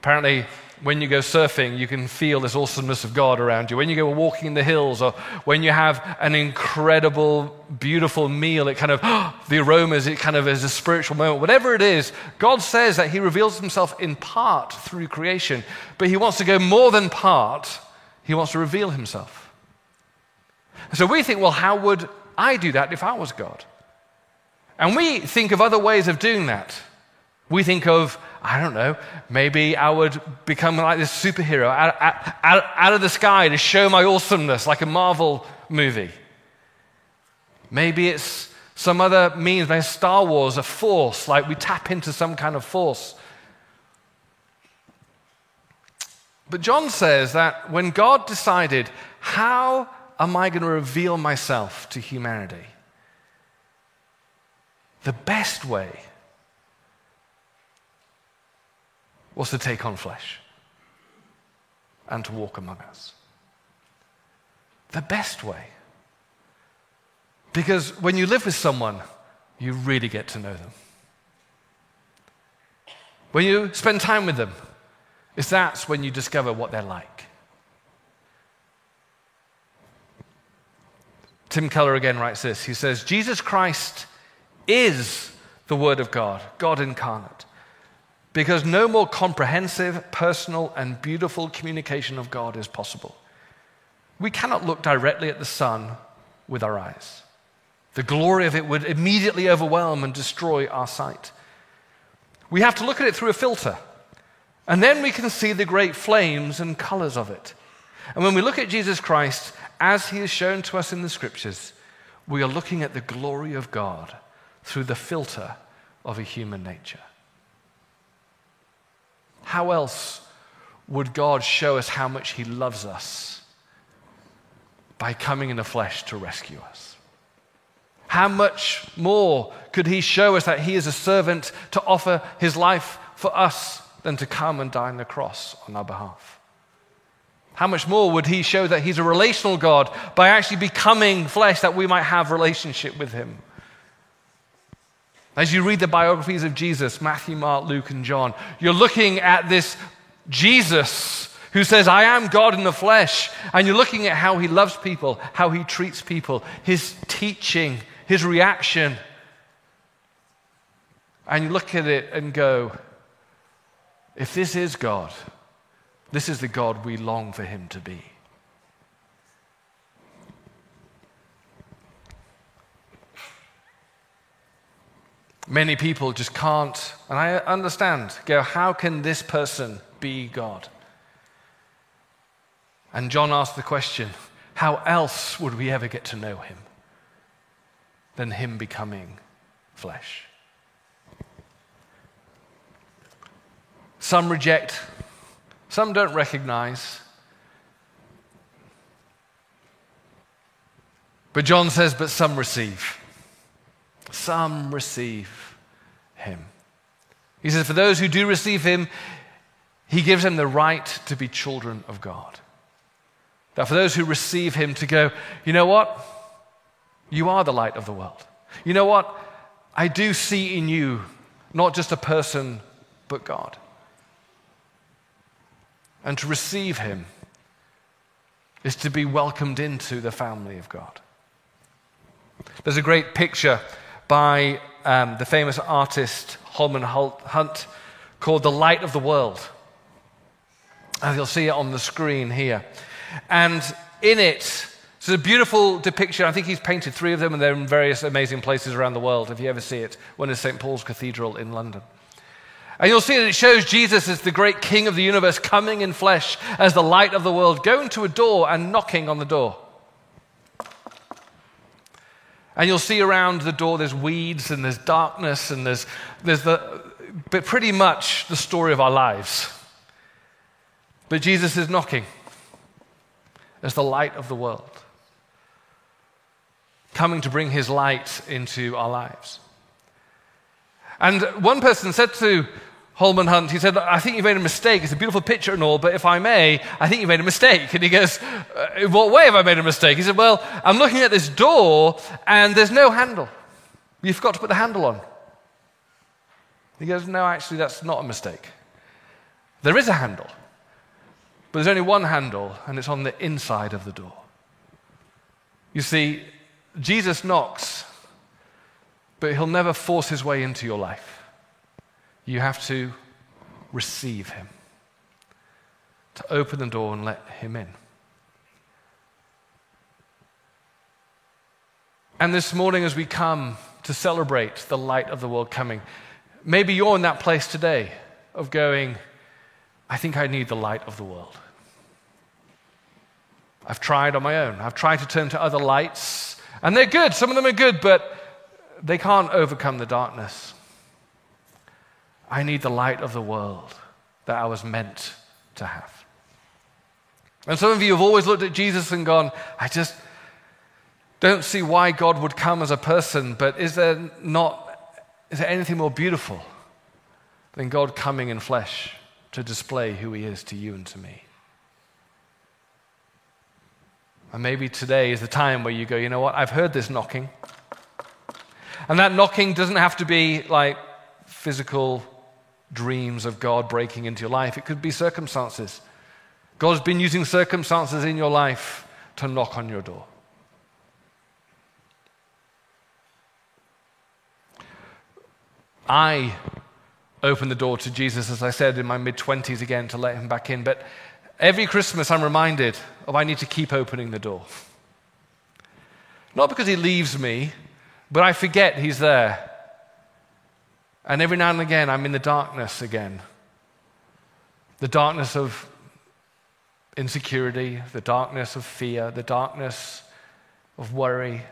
apparently 0.00 0.44
when 0.84 1.00
you 1.00 1.08
go 1.08 1.20
surfing, 1.20 1.78
you 1.78 1.86
can 1.86 2.06
feel 2.06 2.40
this 2.40 2.54
awesomeness 2.54 3.04
of 3.04 3.14
God 3.14 3.40
around 3.40 3.70
you. 3.70 3.76
When 3.76 3.88
you 3.88 3.96
go 3.96 4.08
walking 4.10 4.48
in 4.48 4.54
the 4.54 4.62
hills, 4.62 5.00
or 5.00 5.12
when 5.44 5.62
you 5.62 5.72
have 5.72 6.16
an 6.20 6.34
incredible, 6.34 7.56
beautiful 7.80 8.28
meal, 8.28 8.68
it 8.68 8.76
kind 8.76 8.92
of, 8.92 9.00
the 9.48 9.58
aromas, 9.58 10.06
it 10.06 10.18
kind 10.18 10.36
of 10.36 10.46
is 10.46 10.62
a 10.62 10.68
spiritual 10.68 11.16
moment. 11.16 11.40
Whatever 11.40 11.74
it 11.74 11.82
is, 11.82 12.12
God 12.38 12.60
says 12.60 12.98
that 12.98 13.10
He 13.10 13.18
reveals 13.18 13.58
Himself 13.58 13.98
in 13.98 14.14
part 14.14 14.72
through 14.72 15.08
creation, 15.08 15.64
but 15.96 16.08
He 16.08 16.18
wants 16.18 16.38
to 16.38 16.44
go 16.44 16.58
more 16.58 16.90
than 16.90 17.08
part, 17.08 17.80
He 18.22 18.34
wants 18.34 18.52
to 18.52 18.58
reveal 18.58 18.90
Himself. 18.90 19.50
So 20.92 21.06
we 21.06 21.22
think, 21.22 21.40
well, 21.40 21.50
how 21.50 21.76
would 21.76 22.08
I 22.36 22.58
do 22.58 22.72
that 22.72 22.92
if 22.92 23.02
I 23.02 23.14
was 23.14 23.32
God? 23.32 23.64
And 24.78 24.94
we 24.94 25.20
think 25.20 25.50
of 25.50 25.60
other 25.60 25.78
ways 25.78 26.08
of 26.08 26.18
doing 26.18 26.46
that. 26.46 26.74
We 27.48 27.62
think 27.62 27.86
of, 27.86 28.18
I 28.46 28.60
don't 28.60 28.74
know, 28.74 28.96
maybe 29.30 29.74
I 29.74 29.88
would 29.88 30.20
become 30.44 30.76
like 30.76 30.98
this 30.98 31.10
superhero 31.10 31.66
out, 31.66 31.96
out, 32.00 32.64
out 32.76 32.92
of 32.92 33.00
the 33.00 33.08
sky 33.08 33.48
to 33.48 33.56
show 33.56 33.88
my 33.88 34.04
awesomeness, 34.04 34.66
like 34.66 34.82
a 34.82 34.86
Marvel 34.86 35.46
movie. 35.70 36.10
Maybe 37.70 38.08
it's 38.08 38.52
some 38.74 39.00
other 39.00 39.34
means, 39.34 39.70
maybe 39.70 39.80
Star 39.80 40.26
Wars, 40.26 40.58
a 40.58 40.62
force, 40.62 41.26
like 41.26 41.48
we 41.48 41.54
tap 41.54 41.90
into 41.90 42.12
some 42.12 42.36
kind 42.36 42.54
of 42.54 42.66
force. 42.66 43.14
But 46.50 46.60
John 46.60 46.90
says 46.90 47.32
that 47.32 47.70
when 47.70 47.92
God 47.92 48.26
decided, 48.26 48.90
how 49.20 49.88
am 50.20 50.36
I 50.36 50.50
going 50.50 50.62
to 50.62 50.68
reveal 50.68 51.16
myself 51.16 51.88
to 51.90 51.98
humanity? 51.98 52.66
The 55.04 55.14
best 55.14 55.64
way 55.64 56.00
was 59.34 59.50
to 59.50 59.58
take 59.58 59.84
on 59.84 59.96
flesh 59.96 60.38
and 62.08 62.24
to 62.24 62.32
walk 62.32 62.58
among 62.58 62.78
us. 62.78 63.12
The 64.92 65.02
best 65.02 65.42
way. 65.42 65.66
Because 67.52 68.00
when 68.00 68.16
you 68.16 68.26
live 68.26 68.44
with 68.44 68.54
someone, 68.54 69.00
you 69.58 69.72
really 69.72 70.08
get 70.08 70.28
to 70.28 70.38
know 70.38 70.54
them. 70.54 70.70
When 73.32 73.44
you 73.44 73.72
spend 73.74 74.00
time 74.00 74.26
with 74.26 74.36
them, 74.36 74.52
it's 75.36 75.50
that's 75.50 75.88
when 75.88 76.04
you 76.04 76.10
discover 76.10 76.52
what 76.52 76.70
they're 76.70 76.82
like. 76.82 77.24
Tim 81.48 81.68
Keller 81.68 81.94
again 81.94 82.18
writes 82.18 82.42
this. 82.42 82.64
He 82.64 82.74
says, 82.74 83.04
Jesus 83.04 83.40
Christ 83.40 84.06
is 84.66 85.32
the 85.68 85.76
Word 85.76 86.00
of 86.00 86.10
God, 86.10 86.42
God 86.58 86.80
incarnate. 86.80 87.44
Because 88.34 88.64
no 88.64 88.86
more 88.86 89.06
comprehensive, 89.06 90.10
personal, 90.10 90.74
and 90.76 91.00
beautiful 91.00 91.48
communication 91.48 92.18
of 92.18 92.30
God 92.30 92.56
is 92.56 92.68
possible. 92.68 93.16
We 94.20 94.30
cannot 94.30 94.66
look 94.66 94.82
directly 94.82 95.30
at 95.30 95.38
the 95.38 95.44
sun 95.44 95.92
with 96.46 96.62
our 96.62 96.78
eyes. 96.78 97.22
The 97.94 98.02
glory 98.02 98.46
of 98.46 98.56
it 98.56 98.66
would 98.66 98.84
immediately 98.84 99.48
overwhelm 99.48 100.04
and 100.04 100.12
destroy 100.12 100.66
our 100.66 100.88
sight. 100.88 101.30
We 102.50 102.60
have 102.60 102.74
to 102.76 102.84
look 102.84 103.00
at 103.00 103.06
it 103.06 103.14
through 103.14 103.30
a 103.30 103.34
filter, 103.34 103.78
and 104.66 104.82
then 104.82 105.00
we 105.00 105.12
can 105.12 105.30
see 105.30 105.52
the 105.52 105.64
great 105.64 105.94
flames 105.94 106.58
and 106.58 106.76
colors 106.76 107.16
of 107.16 107.30
it. 107.30 107.54
And 108.14 108.24
when 108.24 108.34
we 108.34 108.42
look 108.42 108.58
at 108.58 108.68
Jesus 108.68 109.00
Christ 109.00 109.54
as 109.80 110.08
he 110.08 110.18
is 110.18 110.30
shown 110.30 110.62
to 110.62 110.78
us 110.78 110.92
in 110.92 111.02
the 111.02 111.08
scriptures, 111.08 111.72
we 112.26 112.42
are 112.42 112.48
looking 112.48 112.82
at 112.82 112.94
the 112.94 113.00
glory 113.00 113.54
of 113.54 113.70
God 113.70 114.14
through 114.64 114.84
the 114.84 114.94
filter 114.96 115.54
of 116.04 116.18
a 116.18 116.22
human 116.22 116.64
nature. 116.64 117.00
How 119.44 119.70
else 119.70 120.20
would 120.88 121.14
God 121.14 121.42
show 121.42 121.78
us 121.78 121.88
how 121.88 122.08
much 122.08 122.32
he 122.32 122.44
loves 122.44 122.84
us? 122.84 123.42
By 124.98 125.12
coming 125.12 125.50
in 125.50 125.56
the 125.56 125.64
flesh 125.64 126.02
to 126.04 126.16
rescue 126.16 126.58
us. 126.60 126.96
How 128.06 128.28
much 128.28 128.86
more 128.96 129.52
could 129.72 129.86
he 129.86 130.00
show 130.00 130.36
us 130.36 130.44
that 130.44 130.60
he 130.60 130.76
is 130.76 130.86
a 130.86 130.92
servant 130.92 131.52
to 131.72 131.84
offer 131.84 132.22
his 132.38 132.56
life 132.56 132.98
for 133.16 133.36
us 133.36 133.82
than 134.02 134.16
to 134.18 134.26
come 134.26 134.60
and 134.60 134.70
die 134.70 134.88
on 134.88 134.98
the 134.98 135.04
cross 135.04 135.56
on 135.66 135.74
our 135.74 135.84
behalf? 135.84 136.38
How 137.54 137.66
much 137.66 137.86
more 137.86 138.10
would 138.10 138.26
he 138.26 138.42
show 138.42 138.66
that 138.66 138.82
he's 138.82 138.98
a 138.98 139.02
relational 139.02 139.56
God 139.56 139.90
by 140.14 140.28
actually 140.28 140.58
becoming 140.58 141.26
flesh 141.26 141.60
that 141.60 141.76
we 141.76 141.86
might 141.86 142.02
have 142.02 142.30
relationship 142.30 142.98
with 142.98 143.12
him? 143.12 143.38
As 145.36 145.52
you 145.52 145.62
read 145.62 145.80
the 145.80 145.88
biographies 145.88 146.44
of 146.44 146.54
Jesus, 146.54 147.00
Matthew, 147.00 147.36
Mark, 147.36 147.66
Luke, 147.66 147.90
and 147.90 148.04
John, 148.04 148.34
you're 148.60 148.72
looking 148.72 149.18
at 149.18 149.48
this 149.48 149.76
Jesus 150.28 151.34
who 151.52 151.64
says, 151.64 151.86
I 151.86 152.04
am 152.04 152.26
God 152.26 152.54
in 152.54 152.64
the 152.64 152.72
flesh. 152.72 153.30
And 153.52 153.66
you're 153.66 153.76
looking 153.76 154.06
at 154.06 154.16
how 154.16 154.38
he 154.38 154.48
loves 154.48 154.76
people, 154.76 155.20
how 155.32 155.50
he 155.50 155.62
treats 155.64 156.02
people, 156.02 156.42
his 156.64 156.96
teaching, 157.06 157.78
his 158.06 158.24
reaction. 158.24 158.96
And 161.28 161.44
you 161.44 161.50
look 161.50 161.74
at 161.74 161.86
it 161.86 162.12
and 162.12 162.34
go, 162.34 162.72
if 164.16 164.34
this 164.34 164.56
is 164.56 164.76
God, 164.76 165.12
this 166.10 166.28
is 166.28 166.40
the 166.40 166.48
God 166.48 166.84
we 166.84 166.96
long 166.96 167.32
for 167.32 167.44
him 167.44 167.68
to 167.68 167.80
be. 167.80 168.02
Many 175.46 175.76
people 175.76 176.12
just 176.12 176.34
can't, 176.34 176.94
and 177.08 177.18
I 177.18 177.36
understand, 177.36 178.16
go, 178.24 178.40
how 178.40 178.72
can 178.72 179.02
this 179.02 179.22
person 179.22 179.80
be 180.00 180.26
God? 180.26 180.68
And 182.94 183.10
John 183.10 183.30
asked 183.30 183.56
the 183.56 183.62
question 183.62 184.10
how 184.54 184.76
else 184.86 185.40
would 185.40 185.58
we 185.58 185.70
ever 185.70 185.88
get 185.88 186.04
to 186.06 186.16
know 186.16 186.36
him 186.36 186.58
than 188.14 188.30
him 188.30 188.56
becoming 188.56 189.18
flesh? 189.74 190.24
Some 193.98 194.30
reject, 194.30 194.80
some 195.68 195.92
don't 195.92 196.14
recognize. 196.14 197.00
But 201.32 201.44
John 201.44 201.68
says, 201.68 201.94
but 201.94 202.10
some 202.10 202.36
receive. 202.36 202.98
Some 204.14 204.72
receive 204.72 205.56
him. 206.14 206.44
He 207.42 207.50
says, 207.50 207.66
for 207.66 207.72
those 207.72 207.98
who 207.98 208.08
do 208.08 208.26
receive 208.26 208.62
him, 208.62 208.88
he 209.88 210.02
gives 210.02 210.22
them 210.22 210.36
the 210.36 210.46
right 210.46 210.86
to 211.06 211.16
be 211.16 211.28
children 211.28 211.84
of 211.88 212.00
God. 212.00 212.38
That 213.56 213.68
for 213.68 213.74
those 213.74 213.94
who 213.94 214.04
receive 214.04 214.54
him 214.54 214.74
to 214.74 214.86
go, 214.86 215.10
you 215.44 215.52
know 215.52 215.66
what? 215.66 216.00
You 217.10 217.28
are 217.28 217.44
the 217.44 217.52
light 217.52 217.76
of 217.76 217.86
the 217.86 217.92
world. 217.92 218.24
You 218.64 218.72
know 218.72 218.86
what? 218.86 219.14
I 219.76 219.88
do 219.88 220.14
see 220.14 220.56
in 220.56 220.68
you 220.68 221.02
not 221.52 221.74
just 221.74 221.92
a 221.92 221.96
person, 221.96 222.60
but 223.08 223.24
God. 223.24 223.56
And 226.04 226.16
to 226.18 226.26
receive 226.26 226.78
him 226.78 227.06
is 228.62 228.76
to 228.76 228.90
be 228.90 229.04
welcomed 229.04 229.60
into 229.60 230.00
the 230.00 230.10
family 230.10 230.58
of 230.58 230.68
God. 230.68 231.00
There's 232.62 232.76
a 232.76 232.82
great 232.82 233.14
picture 233.14 233.60
by 234.08 234.60
um, 234.84 235.16
the 235.18 235.24
famous 235.24 235.58
artist 235.58 236.36
Holman 236.44 236.82
Hunt 236.82 237.66
called 238.20 238.42
The 238.42 238.50
Light 238.50 238.82
of 238.82 238.92
the 238.92 238.98
World. 238.98 239.40
As 241.02 241.16
you'll 241.16 241.26
see 241.26 241.46
it 241.46 241.50
on 241.50 241.72
the 241.72 241.78
screen 241.78 242.30
here. 242.30 242.64
And 243.28 243.62
in 244.02 244.18
it, 244.18 244.66
it's 244.98 245.08
a 245.08 245.18
beautiful 245.18 245.78
depiction. 245.78 246.24
I 246.24 246.32
think 246.32 246.46
he's 246.46 246.60
painted 246.60 246.94
three 246.94 247.12
of 247.12 247.20
them, 247.20 247.34
and 247.34 247.42
they're 247.42 247.52
in 247.52 247.66
various 247.66 248.02
amazing 248.02 248.40
places 248.40 248.74
around 248.74 248.94
the 248.94 249.00
world. 249.00 249.30
If 249.30 249.40
you 249.40 249.48
ever 249.50 249.60
see 249.60 249.78
it, 249.78 249.96
one 250.16 250.30
is 250.30 250.40
St. 250.40 250.58
Paul's 250.58 250.84
Cathedral 250.84 251.36
in 251.36 251.52
London. 251.52 251.82
And 252.78 252.88
you'll 252.88 253.00
see 253.00 253.16
that 253.16 253.28
it 253.28 253.34
shows 253.34 253.64
Jesus 253.64 254.08
as 254.08 254.22
the 254.22 254.32
great 254.32 254.60
king 254.60 254.88
of 254.88 254.96
the 254.96 255.02
universe 255.02 255.38
coming 255.38 255.82
in 255.82 255.92
flesh 255.92 256.38
as 256.58 256.74
the 256.74 256.82
light 256.82 257.14
of 257.14 257.22
the 257.22 257.32
world, 257.32 257.62
going 257.62 257.88
to 257.90 258.04
a 258.04 258.08
door 258.08 258.50
and 258.50 258.72
knocking 258.72 259.08
on 259.08 259.18
the 259.18 259.24
door. 259.24 259.56
And 262.56 262.68
you'll 262.68 262.78
see 262.78 263.00
around 263.00 263.42
the 263.42 263.52
door 263.52 263.78
there's 263.78 263.94
weeds 263.94 264.50
and 264.50 264.64
there's 264.64 264.78
darkness 264.78 265.50
and 265.50 265.66
there's, 265.66 265.86
there's 266.22 266.42
the, 266.42 266.82
but 267.30 267.44
pretty 267.44 267.72
much 267.72 268.28
the 268.28 268.36
story 268.36 268.72
of 268.72 268.80
our 268.80 268.90
lives. 268.90 269.48
But 271.08 271.22
Jesus 271.22 271.56
is 271.56 271.68
knocking 271.68 272.04
as 273.62 273.74
the 273.74 273.82
light 273.82 274.14
of 274.14 274.28
the 274.28 274.34
world, 274.34 274.70
coming 276.92 277.20
to 277.22 277.30
bring 277.30 277.50
his 277.50 277.68
light 277.68 278.20
into 278.28 278.76
our 278.76 278.90
lives. 278.90 279.40
And 281.00 281.22
one 281.42 281.60
person 281.60 281.92
said 281.92 282.14
to 282.14 282.46
Holman 282.94 283.26
Hunt, 283.26 283.50
he 283.50 283.58
said, 283.58 283.76
I 283.76 283.98
think 283.98 284.16
you've 284.16 284.24
made 284.24 284.36
a 284.36 284.40
mistake. 284.40 284.84
It's 284.84 284.92
a 284.92 284.96
beautiful 284.96 285.20
picture 285.20 285.52
and 285.52 285.62
all, 285.62 285.78
but 285.78 285.94
if 285.94 286.04
I 286.04 286.20
may, 286.20 286.62
I 286.78 286.88
think 286.88 287.00
you've 287.00 287.08
made 287.08 287.20
a 287.20 287.24
mistake. 287.24 287.74
And 287.74 287.82
he 287.82 287.88
goes, 287.88 288.22
uh, 288.22 288.68
In 288.76 288.92
what 288.92 289.10
way 289.10 289.24
have 289.24 289.34
I 289.34 289.42
made 289.42 289.58
a 289.58 289.64
mistake? 289.64 289.96
He 289.96 290.04
said, 290.04 290.16
Well, 290.16 290.40
I'm 290.64 290.78
looking 290.78 291.00
at 291.00 291.10
this 291.10 291.28
door 291.28 291.98
and 292.26 292.54
there's 292.54 292.70
no 292.70 292.90
handle. 292.90 293.28
You 294.00 294.12
forgot 294.12 294.34
to 294.34 294.40
put 294.40 294.48
the 294.48 294.54
handle 294.54 294.84
on. 294.84 295.00
He 296.78 296.86
goes, 296.86 297.08
No, 297.08 297.24
actually, 297.24 297.56
that's 297.56 297.82
not 297.82 298.04
a 298.04 298.06
mistake. 298.06 298.48
There 299.62 299.76
is 299.76 299.88
a 299.88 299.92
handle. 299.92 300.28
But 301.50 301.58
there's 301.58 301.68
only 301.68 301.80
one 301.80 302.04
handle, 302.04 302.54
and 302.66 302.78
it's 302.78 302.88
on 302.88 303.02
the 303.02 303.24
inside 303.24 303.72
of 303.72 303.84
the 303.84 303.92
door. 303.92 304.12
You 305.72 305.82
see, 305.82 306.22
Jesus 306.80 307.24
knocks, 307.24 307.84
but 309.20 309.32
he'll 309.32 309.46
never 309.46 309.72
force 309.72 310.08
his 310.08 310.24
way 310.24 310.42
into 310.42 310.66
your 310.66 310.78
life. 310.78 311.23
You 312.24 312.40
have 312.40 312.64
to 312.66 312.92
receive 313.72 314.30
him, 314.30 314.48
to 316.14 316.32
open 316.32 316.58
the 316.58 316.66
door 316.66 316.94
and 316.94 317.04
let 317.04 317.26
him 317.40 317.56
in. 317.56 317.68
And 322.18 322.32
this 322.32 322.54
morning, 322.54 322.84
as 322.84 322.96
we 322.96 323.04
come 323.04 323.56
to 323.82 323.92
celebrate 323.92 324.56
the 324.68 324.78
light 324.78 325.10
of 325.10 325.20
the 325.20 325.28
world 325.28 325.50
coming, 325.50 325.82
maybe 326.44 326.72
you're 326.72 326.96
in 326.96 327.02
that 327.02 327.20
place 327.20 327.46
today 327.46 327.92
of 328.34 328.50
going, 328.50 328.96
I 329.90 329.98
think 329.98 330.16
I 330.16 330.26
need 330.26 330.48
the 330.48 330.56
light 330.56 330.82
of 330.86 330.96
the 330.96 331.04
world. 331.04 331.36
I've 333.66 333.80
tried 333.80 334.16
on 334.16 334.22
my 334.22 334.46
own. 334.46 334.60
I've 334.60 334.74
tried 334.74 335.00
to 335.00 335.06
turn 335.06 335.28
to 335.30 335.42
other 335.42 335.58
lights, 335.58 336.40
and 336.62 336.74
they're 336.76 336.86
good. 336.86 337.12
Some 337.12 337.28
of 337.28 337.36
them 337.36 337.44
are 337.44 337.52
good, 337.52 337.80
but 337.82 338.16
they 338.82 338.96
can't 338.96 339.30
overcome 339.30 339.76
the 339.76 339.86
darkness. 339.86 340.53
I 342.30 342.42
need 342.42 342.62
the 342.62 342.70
light 342.70 343.00
of 343.00 343.12
the 343.12 343.22
world 343.22 343.74
that 344.26 344.36
I 344.36 344.46
was 344.46 344.64
meant 344.64 345.14
to 345.56 345.66
have. 345.66 346.04
And 347.46 347.58
some 347.58 347.70
of 347.70 347.82
you 347.82 347.92
have 347.92 348.00
always 348.00 348.26
looked 348.26 348.42
at 348.42 348.52
Jesus 348.52 348.90
and 348.90 349.04
gone, 349.04 349.30
I 349.60 349.68
just 349.68 349.94
don't 351.20 351.44
see 351.44 351.62
why 351.62 351.92
God 351.92 352.20
would 352.20 352.36
come 352.36 352.62
as 352.62 352.70
a 352.70 352.76
person, 352.76 353.34
but 353.34 353.58
is 353.60 353.74
there 353.74 354.10
not, 354.22 355.00
is 355.30 355.38
there 355.38 355.48
anything 355.48 355.76
more 355.76 355.90
beautiful 355.90 356.40
than 357.52 357.68
God 357.68 357.94
coming 357.94 358.30
in 358.30 358.40
flesh 358.40 358.94
to 359.32 359.42
display 359.42 359.94
who 359.94 360.12
he 360.12 360.24
is 360.24 360.42
to 360.44 360.56
you 360.56 360.74
and 360.74 360.86
to 360.86 360.98
me? 360.98 361.22
And 364.32 364.42
maybe 364.42 364.68
today 364.68 365.12
is 365.12 365.20
the 365.20 365.28
time 365.28 365.62
where 365.62 365.72
you 365.72 365.86
go, 365.86 365.96
you 365.96 366.08
know 366.08 366.20
what, 366.20 366.34
I've 366.34 366.50
heard 366.50 366.72
this 366.72 366.90
knocking. 366.90 367.28
And 368.88 368.98
that 368.98 369.14
knocking 369.14 369.52
doesn't 369.52 369.76
have 369.76 369.98
to 369.98 370.04
be 370.04 370.42
like 370.42 370.76
physical 371.26 372.02
dreams 372.74 373.24
of 373.24 373.40
God 373.40 373.68
breaking 373.68 374.04
into 374.04 374.20
your 374.20 374.30
life, 374.30 374.58
it 374.58 374.64
could 374.66 374.82
be 374.82 374.90
circumstances. 374.90 375.80
God's 376.58 376.80
been 376.80 377.00
using 377.00 377.24
circumstances 377.24 378.04
in 378.04 378.16
your 378.16 378.30
life 378.30 378.86
to 379.16 379.28
knock 379.28 379.56
on 379.56 379.68
your 379.68 379.82
door. 379.82 380.04
I 385.88 386.34
opened 387.22 387.50
the 387.50 387.56
door 387.56 387.78
to 387.78 387.90
Jesus, 387.90 388.30
as 388.30 388.42
I 388.42 388.50
said, 388.50 388.78
in 388.78 388.86
my 388.86 388.98
mid 388.98 389.16
20s 389.16 389.60
again 389.60 389.88
to 389.88 389.98
let 389.98 390.16
him 390.16 390.28
back 390.28 390.50
in. 390.50 390.62
But 390.62 390.82
every 391.38 391.66
Christmas, 391.66 392.10
I'm 392.10 392.22
reminded 392.22 392.76
of 393.06 393.14
I 393.14 393.24
need 393.24 393.38
to 393.38 393.46
keep 393.46 393.72
opening 393.72 394.10
the 394.10 394.18
door. 394.18 394.44
Not 396.34 396.48
because 396.48 396.66
he 396.66 396.76
leaves 396.76 397.18
me, 397.18 397.52
but 398.10 398.22
I 398.22 398.32
forget 398.32 398.78
he's 398.78 398.98
there. 398.98 399.50
And 401.06 401.20
every 401.20 401.36
now 401.36 401.50
and 401.50 401.60
again, 401.60 401.90
I'm 401.90 402.06
in 402.06 402.12
the 402.12 402.18
darkness 402.18 402.80
again. 402.80 403.20
The 404.78 404.88
darkness 404.88 405.36
of 405.36 405.68
insecurity, 406.96 407.82
the 407.92 408.00
darkness 408.00 408.56
of 408.56 408.64
fear, 408.64 409.10
the 409.10 409.22
darkness 409.22 410.02
of 410.78 410.94
worry. 410.94 411.42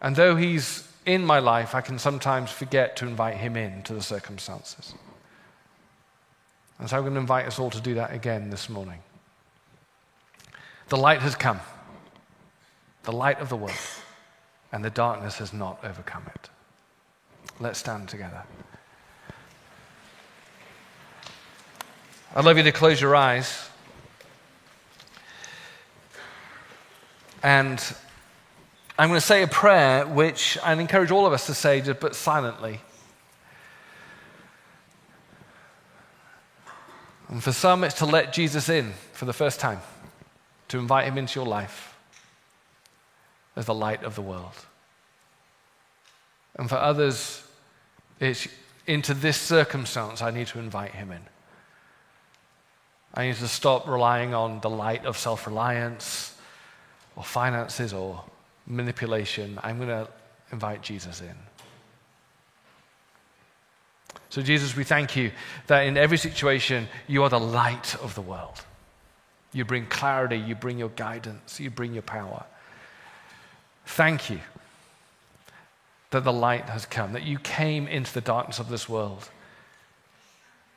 And 0.00 0.16
though 0.16 0.36
He's 0.36 0.88
in 1.04 1.24
my 1.24 1.38
life, 1.38 1.74
I 1.74 1.80
can 1.80 1.98
sometimes 1.98 2.50
forget 2.50 2.96
to 2.96 3.06
invite 3.06 3.36
Him 3.36 3.56
into 3.56 3.94
the 3.94 4.02
circumstances. 4.02 4.94
And 6.78 6.88
so 6.88 6.96
I'm 6.96 7.02
going 7.02 7.14
to 7.14 7.20
invite 7.20 7.46
us 7.46 7.58
all 7.58 7.70
to 7.70 7.80
do 7.80 7.94
that 7.94 8.12
again 8.12 8.50
this 8.50 8.68
morning. 8.68 9.00
The 10.88 10.96
light 10.96 11.20
has 11.20 11.34
come, 11.34 11.60
the 13.02 13.12
light 13.12 13.40
of 13.40 13.48
the 13.48 13.56
world, 13.56 13.76
and 14.72 14.84
the 14.84 14.90
darkness 14.90 15.38
has 15.38 15.52
not 15.52 15.80
overcome 15.82 16.24
it. 16.34 16.50
Let's 17.58 17.78
stand 17.78 18.10
together. 18.10 18.42
I'd 22.34 22.44
love 22.44 22.58
you 22.58 22.62
to 22.64 22.72
close 22.72 23.00
your 23.00 23.16
eyes. 23.16 23.70
And 27.42 27.82
I'm 28.98 29.08
going 29.08 29.18
to 29.18 29.26
say 29.26 29.42
a 29.42 29.46
prayer 29.46 30.06
which 30.06 30.58
I'd 30.62 30.78
encourage 30.78 31.10
all 31.10 31.24
of 31.24 31.32
us 31.32 31.46
to 31.46 31.54
say, 31.54 31.80
but 31.80 32.14
silently. 32.14 32.80
And 37.28 37.42
for 37.42 37.52
some, 37.52 37.84
it's 37.84 37.96
to 38.00 38.06
let 38.06 38.34
Jesus 38.34 38.68
in 38.68 38.92
for 39.12 39.24
the 39.24 39.32
first 39.32 39.60
time, 39.60 39.80
to 40.68 40.78
invite 40.78 41.06
him 41.06 41.16
into 41.16 41.40
your 41.40 41.46
life 41.46 41.96
as 43.56 43.64
the 43.64 43.74
light 43.74 44.04
of 44.04 44.14
the 44.14 44.22
world. 44.22 44.52
And 46.56 46.68
for 46.68 46.76
others, 46.76 47.45
it's 48.20 48.48
into 48.86 49.14
this 49.14 49.36
circumstance 49.36 50.22
I 50.22 50.30
need 50.30 50.46
to 50.48 50.58
invite 50.58 50.92
him 50.92 51.10
in. 51.10 51.20
I 53.14 53.26
need 53.26 53.36
to 53.36 53.48
stop 53.48 53.88
relying 53.88 54.34
on 54.34 54.60
the 54.60 54.70
light 54.70 55.04
of 55.04 55.16
self 55.16 55.46
reliance 55.46 56.36
or 57.16 57.24
finances 57.24 57.92
or 57.92 58.22
manipulation. 58.66 59.58
I'm 59.62 59.78
going 59.78 59.88
to 59.88 60.08
invite 60.52 60.82
Jesus 60.82 61.20
in. 61.20 61.34
So, 64.28 64.42
Jesus, 64.42 64.76
we 64.76 64.84
thank 64.84 65.16
you 65.16 65.30
that 65.66 65.82
in 65.82 65.96
every 65.96 66.18
situation, 66.18 66.88
you 67.06 67.22
are 67.22 67.30
the 67.30 67.40
light 67.40 67.94
of 68.02 68.14
the 68.14 68.20
world. 68.20 68.64
You 69.52 69.64
bring 69.64 69.86
clarity, 69.86 70.36
you 70.36 70.54
bring 70.54 70.78
your 70.78 70.90
guidance, 70.90 71.58
you 71.58 71.70
bring 71.70 71.94
your 71.94 72.02
power. 72.02 72.44
Thank 73.86 74.28
you 74.28 74.40
that 76.10 76.24
the 76.24 76.32
light 76.32 76.68
has 76.68 76.86
come, 76.86 77.12
that 77.12 77.22
you 77.22 77.38
came 77.38 77.88
into 77.88 78.12
the 78.12 78.20
darkness 78.20 78.58
of 78.58 78.68
this 78.68 78.88
world 78.88 79.28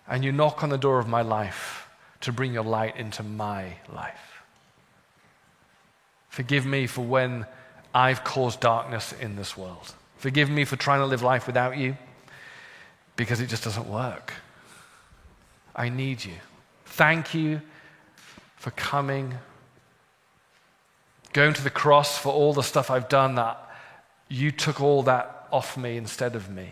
and 0.08 0.26
you 0.26 0.32
knock 0.32 0.64
on 0.64 0.70
the 0.70 0.78
door 0.78 1.00
of 1.00 1.08
my 1.08 1.22
life 1.22 1.88
to 2.22 2.34
bring 2.34 2.54
your 2.54 2.64
light 2.64 2.98
into 2.98 3.24
my 3.24 3.74
life. 3.94 4.44
Forgive 6.30 6.66
me 6.66 6.88
for 6.88 7.02
when 7.02 7.46
I've 7.94 8.24
caused 8.24 8.60
darkness 8.60 9.14
in 9.14 9.36
this 9.36 9.56
world. 9.56 9.94
Forgive 10.18 10.50
me 10.50 10.66
for 10.66 10.76
trying 10.76 11.00
to 11.00 11.06
live 11.06 11.22
life 11.22 11.48
without 11.48 11.78
you 11.78 11.96
because 13.16 13.40
it 13.40 13.48
just 13.48 13.64
doesn't 13.64 13.88
work. 13.88 14.34
I 15.76 15.90
need 15.90 16.26
you. 16.26 16.34
Thank 16.86 17.34
you 17.34 17.62
for 18.58 18.72
coming, 18.72 19.36
going 21.34 21.54
to 21.54 21.64
the 21.64 21.70
cross 21.70 22.18
for 22.18 22.34
all 22.34 22.54
the 22.54 22.64
stuff 22.64 22.90
I've 22.90 23.08
done 23.08 23.36
that 23.36 23.69
you 24.30 24.52
took 24.52 24.80
all 24.80 25.04
that 25.04 25.48
off 25.52 25.76
me 25.76 25.98
instead 25.98 26.36
of 26.36 26.50
me. 26.50 26.70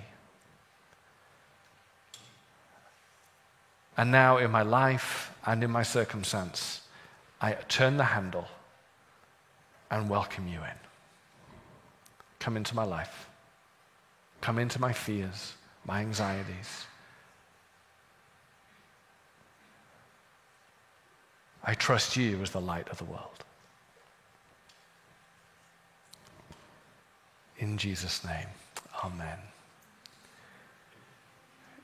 And 3.97 4.11
now, 4.11 4.37
in 4.37 4.51
my 4.51 4.61
life 4.61 5.31
and 5.43 5.63
in 5.63 5.71
my 5.71 5.81
circumstance, 5.81 6.81
I 7.41 7.53
turn 7.53 7.97
the 7.97 8.03
handle 8.03 8.47
and 9.89 10.07
welcome 10.07 10.47
you 10.47 10.59
in. 10.59 10.79
Come 12.39 12.57
into 12.57 12.75
my 12.75 12.83
life. 12.83 13.27
Come 14.39 14.59
into 14.59 14.79
my 14.79 14.93
fears, 14.93 15.53
my 15.83 16.01
anxieties. 16.01 16.85
I 21.63 21.73
trust 21.73 22.15
you 22.15 22.39
as 22.43 22.51
the 22.51 22.61
light 22.61 22.87
of 22.89 22.99
the 22.99 23.05
world. 23.05 23.43
In 27.59 27.77
Jesus' 27.77 28.23
name, 28.23 28.47
amen. 29.03 29.37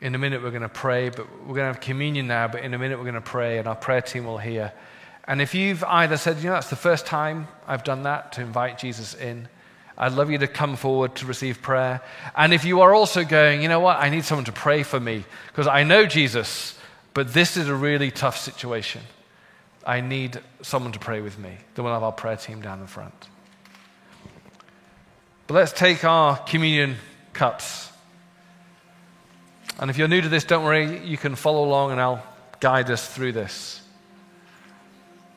In 0.02 0.16
a 0.16 0.18
minute, 0.18 0.44
we're 0.44 0.52
going 0.52 0.64
to 0.64 0.70
pray, 0.70 1.10
but 1.10 1.28
we're 1.42 1.56
going 1.56 1.70
to 1.70 1.74
have 1.74 1.80
communion 1.80 2.28
now. 2.28 2.48
But 2.48 2.64
in 2.64 2.74
a 2.74 2.78
minute, 2.78 2.98
we're 2.98 3.06
going 3.06 3.16
to 3.16 3.22
pray, 3.22 3.58
and 3.58 3.68
our 3.68 3.76
prayer 3.76 4.02
team 4.02 4.26
will 4.26 4.38
hear. 4.38 4.74
And 5.26 5.42
if 5.42 5.56
you've 5.56 5.84
either 5.86 6.18
said, 6.18 6.38
you 6.38 6.46
know, 6.46 6.54
that's 6.54 6.70
the 6.70 6.76
first 6.76 7.06
time 7.06 7.48
I've 7.68 7.84
done 7.84 8.04
that 8.04 8.34
to 8.34 8.42
invite 8.42 8.78
Jesus 8.78 9.14
in, 9.16 9.48
I'd 9.98 10.14
love 10.14 10.30
you 10.30 10.38
to 10.40 10.48
come 10.48 10.76
forward 10.76 11.16
to 11.16 11.26
receive 11.26 11.62
prayer. 11.62 12.02
And 12.36 12.54
if 12.54 12.66
you 12.66 12.82
are 12.82 12.94
also 12.94 13.24
going, 13.24 13.62
you 13.62 13.70
know 13.70 13.80
what, 13.80 13.98
I 13.98 14.10
need 14.10 14.26
someone 14.26 14.46
to 14.46 14.52
pray 14.52 14.84
for 14.84 15.00
me 15.00 15.24
because 15.48 15.68
I 15.68 15.84
know 15.84 16.06
Jesus, 16.06 16.78
but 17.14 17.34
this 17.34 17.58
is 17.58 17.70
a 17.70 17.76
really 17.76 18.12
tough 18.12 18.38
situation. 18.38 19.02
I 19.86 20.02
need 20.02 20.39
someone 20.62 20.93
to 20.93 21.00
pray 21.00 21.22
with 21.22 21.38
me. 21.38 21.58
Then 21.76 21.86
we'll 21.86 21.93
have 21.93 22.04
our 22.04 22.12
prayer 22.12 22.38
team 22.38 22.62
down 22.62 22.80
in 22.82 22.88
front. 22.88 23.14
But 25.48 25.56
let's 25.56 25.74
take 25.74 26.04
our 26.04 26.38
communion 26.38 26.96
cups. 27.34 27.91
And 29.80 29.89
if 29.89 29.98
you're 29.98 30.08
new 30.08 30.22
to 30.22 30.30
this, 30.30 30.44
don't 30.44 30.64
worry, 30.64 31.06
you 31.06 31.18
can 31.18 31.36
follow 31.36 31.66
along 31.66 31.91
and 31.91 32.00
I'll 32.00 32.24
guide 32.60 32.89
us 32.89 33.08
through 33.08 33.34
this. 33.34 33.82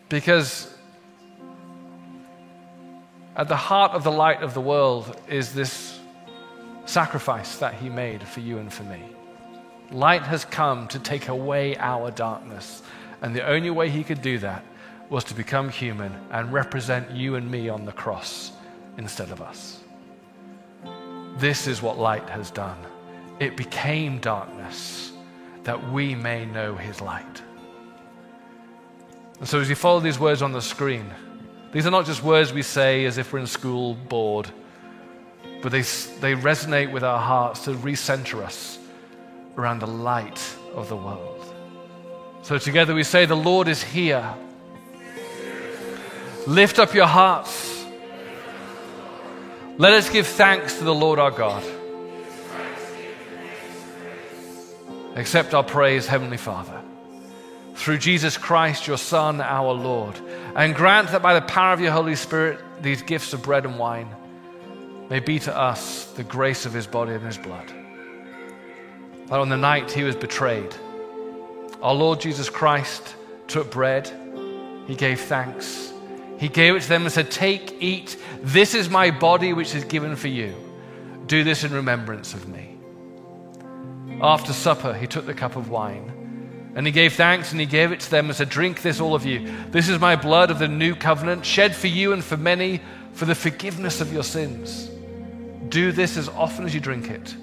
Because 0.08 0.72
at 3.34 3.48
the 3.48 3.56
heart 3.56 3.92
of 3.92 4.04
the 4.04 4.12
light 4.12 4.42
of 4.42 4.54
the 4.54 4.60
world 4.60 5.20
is 5.28 5.52
this 5.52 5.98
sacrifice 6.84 7.58
that 7.58 7.74
he 7.74 7.88
made 7.88 8.22
for 8.22 8.40
you 8.40 8.58
and 8.58 8.72
for 8.72 8.84
me. 8.84 9.02
Light 9.90 10.22
has 10.22 10.44
come 10.44 10.86
to 10.88 10.98
take 10.98 11.28
away 11.28 11.76
our 11.76 12.10
darkness. 12.10 12.82
And 13.22 13.34
the 13.34 13.46
only 13.46 13.70
way 13.70 13.88
he 13.88 14.04
could 14.04 14.22
do 14.22 14.38
that 14.38 14.64
was 15.10 15.24
to 15.24 15.34
become 15.34 15.68
human 15.68 16.12
and 16.30 16.52
represent 16.52 17.10
you 17.10 17.34
and 17.34 17.50
me 17.50 17.68
on 17.68 17.84
the 17.84 17.92
cross 17.92 18.52
instead 18.98 19.30
of 19.30 19.40
us. 19.40 19.80
This 21.38 21.66
is 21.66 21.82
what 21.82 21.98
light 21.98 22.28
has 22.30 22.50
done. 22.50 22.78
It 23.40 23.56
became 23.56 24.18
darkness 24.18 25.12
that 25.64 25.92
we 25.92 26.14
may 26.14 26.46
know 26.46 26.74
his 26.74 27.00
light. 27.00 27.42
And 29.38 29.48
so, 29.48 29.60
as 29.60 29.68
you 29.68 29.74
follow 29.74 30.00
these 30.00 30.18
words 30.18 30.40
on 30.40 30.52
the 30.52 30.62
screen, 30.62 31.10
These 31.72 31.86
are 31.86 31.90
not 31.90 32.06
just 32.06 32.22
words 32.22 32.54
we 32.54 32.62
say 32.62 33.04
as 33.04 33.18
if 33.18 33.32
we're 33.32 33.40
in 33.40 33.46
school 33.46 33.94
bored, 33.94 34.48
but 35.60 35.72
they, 35.72 35.82
they 35.82 36.34
resonate 36.34 36.90
with 36.90 37.04
our 37.04 37.18
hearts 37.18 37.64
to 37.64 37.72
recenter 37.72 38.42
us 38.42 38.78
around 39.58 39.80
the 39.80 39.86
light 39.86 40.40
of 40.74 40.88
the 40.88 40.96
world. 40.96 41.44
So 42.42 42.56
together 42.56 42.94
we 42.94 43.02
say, 43.02 43.26
The 43.26 43.36
Lord 43.36 43.68
is 43.68 43.82
here. 43.82 44.32
Lift 46.46 46.78
up 46.78 46.94
your 46.94 47.06
hearts. 47.06 47.75
Let 49.78 49.92
us 49.92 50.08
give 50.08 50.26
thanks 50.26 50.78
to 50.78 50.84
the 50.84 50.94
Lord 50.94 51.18
our 51.18 51.30
God. 51.30 51.62
Accept 55.16 55.52
our 55.52 55.64
praise, 55.64 56.06
Heavenly 56.06 56.38
Father, 56.38 56.80
through 57.74 57.98
Jesus 57.98 58.38
Christ, 58.38 58.86
your 58.86 58.96
Son, 58.96 59.42
our 59.42 59.72
Lord, 59.72 60.18
and 60.54 60.74
grant 60.74 61.10
that 61.10 61.20
by 61.20 61.34
the 61.34 61.46
power 61.46 61.74
of 61.74 61.80
your 61.80 61.92
Holy 61.92 62.16
Spirit, 62.16 62.58
these 62.80 63.02
gifts 63.02 63.34
of 63.34 63.42
bread 63.42 63.66
and 63.66 63.78
wine 63.78 64.08
may 65.10 65.20
be 65.20 65.38
to 65.40 65.54
us 65.54 66.06
the 66.12 66.24
grace 66.24 66.64
of 66.64 66.72
his 66.72 66.86
body 66.86 67.12
and 67.12 67.24
his 67.24 67.36
blood. 67.36 67.70
That 69.26 69.40
on 69.40 69.50
the 69.50 69.58
night 69.58 69.92
he 69.92 70.04
was 70.04 70.16
betrayed, 70.16 70.74
our 71.82 71.94
Lord 71.94 72.18
Jesus 72.18 72.48
Christ 72.48 73.14
took 73.46 73.70
bread, 73.70 74.10
he 74.86 74.94
gave 74.94 75.20
thanks 75.20 75.92
he 76.38 76.48
gave 76.48 76.76
it 76.76 76.82
to 76.82 76.88
them 76.88 77.02
and 77.02 77.12
said, 77.12 77.30
Take, 77.30 77.82
eat. 77.82 78.16
This 78.42 78.74
is 78.74 78.90
my 78.90 79.10
body 79.10 79.52
which 79.52 79.74
is 79.74 79.84
given 79.84 80.16
for 80.16 80.28
you. 80.28 80.54
Do 81.26 81.44
this 81.44 81.64
in 81.64 81.72
remembrance 81.72 82.34
of 82.34 82.46
me. 82.48 82.76
After 84.20 84.52
supper, 84.52 84.94
he 84.94 85.06
took 85.06 85.26
the 85.26 85.34
cup 85.34 85.56
of 85.56 85.70
wine 85.70 86.72
and 86.74 86.86
he 86.86 86.92
gave 86.92 87.14
thanks 87.14 87.52
and 87.52 87.60
he 87.60 87.66
gave 87.66 87.90
it 87.90 88.00
to 88.00 88.10
them 88.10 88.26
and 88.26 88.36
said, 88.36 88.50
Drink 88.50 88.82
this, 88.82 89.00
all 89.00 89.14
of 89.14 89.24
you. 89.24 89.50
This 89.70 89.88
is 89.88 89.98
my 89.98 90.14
blood 90.14 90.50
of 90.50 90.58
the 90.58 90.68
new 90.68 90.94
covenant, 90.94 91.44
shed 91.44 91.74
for 91.74 91.86
you 91.86 92.12
and 92.12 92.22
for 92.22 92.36
many 92.36 92.82
for 93.12 93.24
the 93.24 93.34
forgiveness 93.34 94.02
of 94.02 94.12
your 94.12 94.22
sins. 94.22 94.90
Do 95.70 95.90
this 95.90 96.18
as 96.18 96.28
often 96.28 96.66
as 96.66 96.74
you 96.74 96.80
drink 96.80 97.10
it 97.10 97.34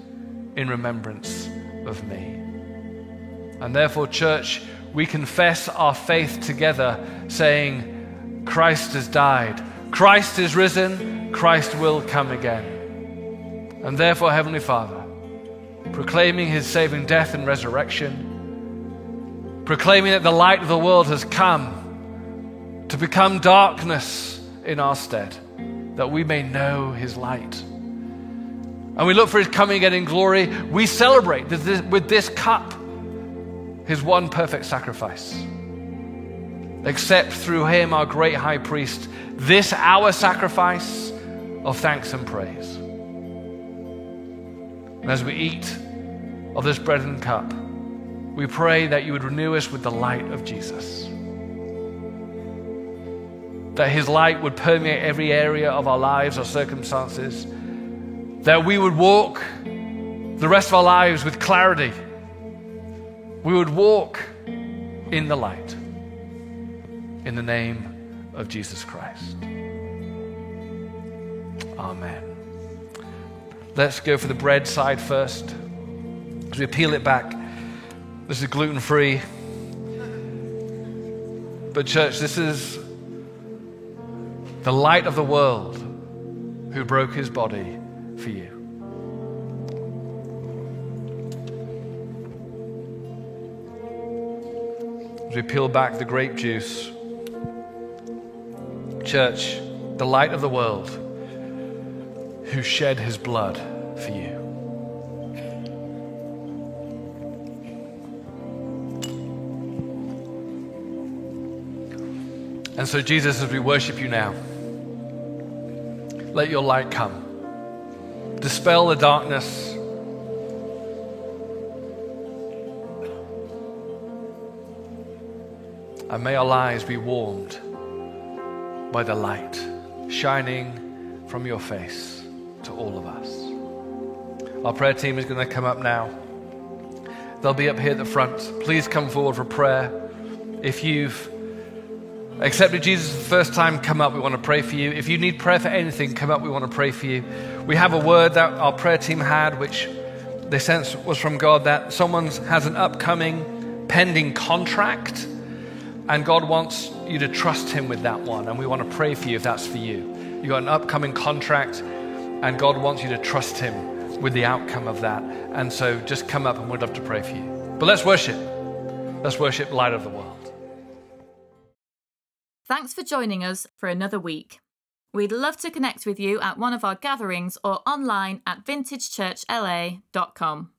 in 0.56 0.68
remembrance 0.68 1.48
of 1.84 2.02
me. 2.06 2.40
And 3.60 3.74
therefore, 3.74 4.06
church, 4.06 4.62
we 4.92 5.04
confess 5.04 5.68
our 5.68 5.94
faith 5.94 6.40
together, 6.40 7.04
saying, 7.26 7.93
Christ 8.44 8.92
has 8.92 9.08
died. 9.08 9.62
Christ 9.90 10.38
is 10.38 10.54
risen. 10.54 11.32
Christ 11.32 11.74
will 11.76 12.02
come 12.02 12.30
again. 12.30 13.80
And 13.82 13.98
therefore, 13.98 14.32
Heavenly 14.32 14.60
Father, 14.60 15.04
proclaiming 15.92 16.48
his 16.48 16.66
saving 16.66 17.06
death 17.06 17.34
and 17.34 17.46
resurrection, 17.46 19.62
proclaiming 19.64 20.12
that 20.12 20.22
the 20.22 20.30
light 20.30 20.62
of 20.62 20.68
the 20.68 20.78
world 20.78 21.06
has 21.08 21.24
come 21.24 22.84
to 22.88 22.96
become 22.96 23.40
darkness 23.40 24.40
in 24.64 24.80
our 24.80 24.96
stead, 24.96 25.36
that 25.96 26.10
we 26.10 26.24
may 26.24 26.42
know 26.42 26.92
his 26.92 27.16
light. 27.16 27.62
And 28.96 29.06
we 29.06 29.14
look 29.14 29.28
for 29.28 29.38
his 29.38 29.48
coming 29.48 29.78
again 29.78 29.92
in 29.92 30.04
glory. 30.04 30.46
We 30.46 30.86
celebrate 30.86 31.48
with 31.48 32.08
this 32.08 32.28
cup 32.30 32.74
his 33.86 34.02
one 34.02 34.28
perfect 34.28 34.64
sacrifice 34.64 35.44
accept 36.86 37.32
through 37.32 37.66
him, 37.66 37.92
our 37.92 38.06
great 38.06 38.34
high 38.34 38.58
priest, 38.58 39.08
this 39.36 39.72
our 39.72 40.12
sacrifice 40.12 41.12
of 41.64 41.78
thanks 41.78 42.12
and 42.12 42.26
praise. 42.26 42.76
And 45.02 45.10
as 45.10 45.24
we 45.24 45.34
eat 45.34 45.76
of 46.54 46.64
this 46.64 46.78
bread 46.78 47.00
and 47.00 47.20
cup, 47.20 47.52
we 48.34 48.46
pray 48.46 48.86
that 48.88 49.04
you 49.04 49.12
would 49.12 49.24
renew 49.24 49.54
us 49.56 49.70
with 49.70 49.82
the 49.82 49.90
light 49.90 50.30
of 50.32 50.44
Jesus. 50.44 51.04
That 53.76 53.88
his 53.88 54.08
light 54.08 54.40
would 54.42 54.56
permeate 54.56 55.02
every 55.02 55.32
area 55.32 55.70
of 55.70 55.88
our 55.88 55.98
lives 55.98 56.38
or 56.38 56.44
circumstances. 56.44 57.46
That 58.44 58.64
we 58.64 58.78
would 58.78 58.96
walk 58.96 59.42
the 59.64 60.48
rest 60.48 60.68
of 60.68 60.74
our 60.74 60.82
lives 60.82 61.24
with 61.24 61.40
clarity. 61.40 61.92
We 63.42 63.54
would 63.54 63.70
walk 63.70 64.20
in 64.46 65.28
the 65.28 65.36
light 65.36 65.73
in 67.24 67.34
the 67.34 67.42
name 67.42 68.30
of 68.34 68.48
Jesus 68.48 68.84
Christ. 68.84 69.36
Amen. 71.78 72.22
Let's 73.76 74.00
go 74.00 74.16
for 74.16 74.28
the 74.28 74.34
bread 74.34 74.66
side 74.66 75.00
first. 75.00 75.54
As 76.52 76.58
we 76.58 76.66
peel 76.66 76.94
it 76.94 77.02
back, 77.02 77.34
this 78.28 78.40
is 78.40 78.48
gluten 78.48 78.80
free. 78.80 79.20
But, 81.72 81.86
church, 81.86 82.20
this 82.20 82.38
is 82.38 82.78
the 84.62 84.72
light 84.72 85.06
of 85.06 85.16
the 85.16 85.24
world 85.24 85.76
who 86.72 86.84
broke 86.84 87.12
his 87.12 87.28
body 87.28 87.78
for 88.16 88.30
you. 88.30 88.50
As 95.28 95.34
we 95.34 95.42
peel 95.42 95.68
back 95.68 95.98
the 95.98 96.04
grape 96.04 96.36
juice, 96.36 96.92
Church, 99.04 99.58
the 99.96 100.06
light 100.06 100.32
of 100.32 100.40
the 100.40 100.48
world, 100.48 100.88
who 102.46 102.62
shed 102.62 102.98
his 102.98 103.18
blood 103.18 103.56
for 103.98 104.10
you. 104.10 104.34
And 112.76 112.88
so, 112.88 113.00
Jesus, 113.00 113.40
as 113.42 113.50
we 113.50 113.60
worship 113.60 114.00
you 114.00 114.08
now, 114.08 114.34
let 116.32 116.50
your 116.50 116.62
light 116.62 116.90
come. 116.90 118.36
Dispel 118.40 118.88
the 118.88 118.96
darkness. 118.96 119.70
And 126.10 126.22
may 126.22 126.34
our 126.34 126.44
lives 126.44 126.84
be 126.84 126.96
warmed 126.96 127.58
by 128.94 129.02
the 129.02 129.12
light 129.12 129.60
shining 130.08 131.24
from 131.26 131.44
your 131.48 131.58
face 131.58 132.22
to 132.62 132.70
all 132.70 132.96
of 132.96 133.04
us. 133.06 134.64
Our 134.64 134.72
prayer 134.72 134.94
team 134.94 135.18
is 135.18 135.24
going 135.24 135.44
to 135.44 135.52
come 135.52 135.64
up 135.64 135.80
now. 135.80 136.08
They'll 137.42 137.54
be 137.54 137.68
up 137.68 137.76
here 137.76 137.90
at 137.90 137.98
the 137.98 138.04
front. 138.04 138.38
Please 138.62 138.86
come 138.86 139.08
forward 139.08 139.34
for 139.34 139.44
prayer. 139.44 139.90
If 140.62 140.84
you've 140.84 141.28
accepted 142.38 142.84
Jesus 142.84 143.10
for 143.10 143.18
the 143.18 143.28
first 143.28 143.52
time, 143.52 143.80
come 143.80 144.00
up. 144.00 144.12
We 144.12 144.20
want 144.20 144.36
to 144.36 144.40
pray 144.40 144.62
for 144.62 144.76
you. 144.76 144.92
If 144.92 145.08
you 145.08 145.18
need 145.18 145.40
prayer 145.40 145.58
for 145.58 145.66
anything, 145.66 146.14
come 146.14 146.30
up. 146.30 146.40
We 146.40 146.48
want 146.48 146.62
to 146.62 146.70
pray 146.70 146.92
for 146.92 147.06
you. 147.06 147.24
We 147.66 147.74
have 147.74 147.94
a 147.94 147.98
word 147.98 148.34
that 148.34 148.52
our 148.52 148.72
prayer 148.72 148.96
team 148.96 149.18
had, 149.18 149.58
which 149.58 149.88
they 150.50 150.60
sense 150.60 150.94
was 150.94 151.18
from 151.18 151.36
God, 151.36 151.64
that 151.64 151.92
someone 151.92 152.28
has 152.28 152.64
an 152.64 152.76
upcoming 152.76 153.86
pending 153.88 154.34
contract 154.34 155.26
and 156.08 156.24
God 156.24 156.48
wants 156.48 156.90
you 157.06 157.18
to 157.18 157.28
trust 157.28 157.70
Him 157.70 157.88
with 157.88 158.02
that 158.02 158.20
one. 158.20 158.48
And 158.48 158.58
we 158.58 158.66
want 158.66 158.88
to 158.88 158.96
pray 158.96 159.14
for 159.14 159.28
you 159.28 159.36
if 159.36 159.42
that's 159.42 159.66
for 159.66 159.78
you. 159.78 160.14
You've 160.36 160.48
got 160.48 160.62
an 160.62 160.68
upcoming 160.68 161.12
contract, 161.12 161.82
and 161.82 162.58
God 162.58 162.76
wants 162.76 163.02
you 163.02 163.08
to 163.10 163.18
trust 163.18 163.58
Him 163.58 164.20
with 164.20 164.32
the 164.32 164.44
outcome 164.44 164.86
of 164.86 165.00
that. 165.00 165.22
And 165.22 165.72
so 165.72 165.98
just 166.00 166.28
come 166.28 166.46
up 166.46 166.58
and 166.58 166.70
we'd 166.70 166.82
love 166.82 166.92
to 166.94 167.00
pray 167.00 167.22
for 167.22 167.34
you. 167.34 167.76
But 167.78 167.86
let's 167.86 168.04
worship. 168.04 168.36
Let's 169.22 169.38
worship 169.38 169.72
light 169.72 169.94
of 169.94 170.02
the 170.04 170.10
world. 170.10 170.52
Thanks 172.66 172.94
for 172.94 173.02
joining 173.02 173.44
us 173.44 173.66
for 173.76 173.88
another 173.88 174.18
week. 174.18 174.60
We'd 175.12 175.32
love 175.32 175.56
to 175.58 175.70
connect 175.70 176.06
with 176.06 176.18
you 176.18 176.40
at 176.40 176.58
one 176.58 176.72
of 176.72 176.84
our 176.84 176.96
gatherings 176.96 177.58
or 177.62 177.80
online 177.86 178.40
at 178.46 178.64
vintagechurchla.com. 178.64 180.70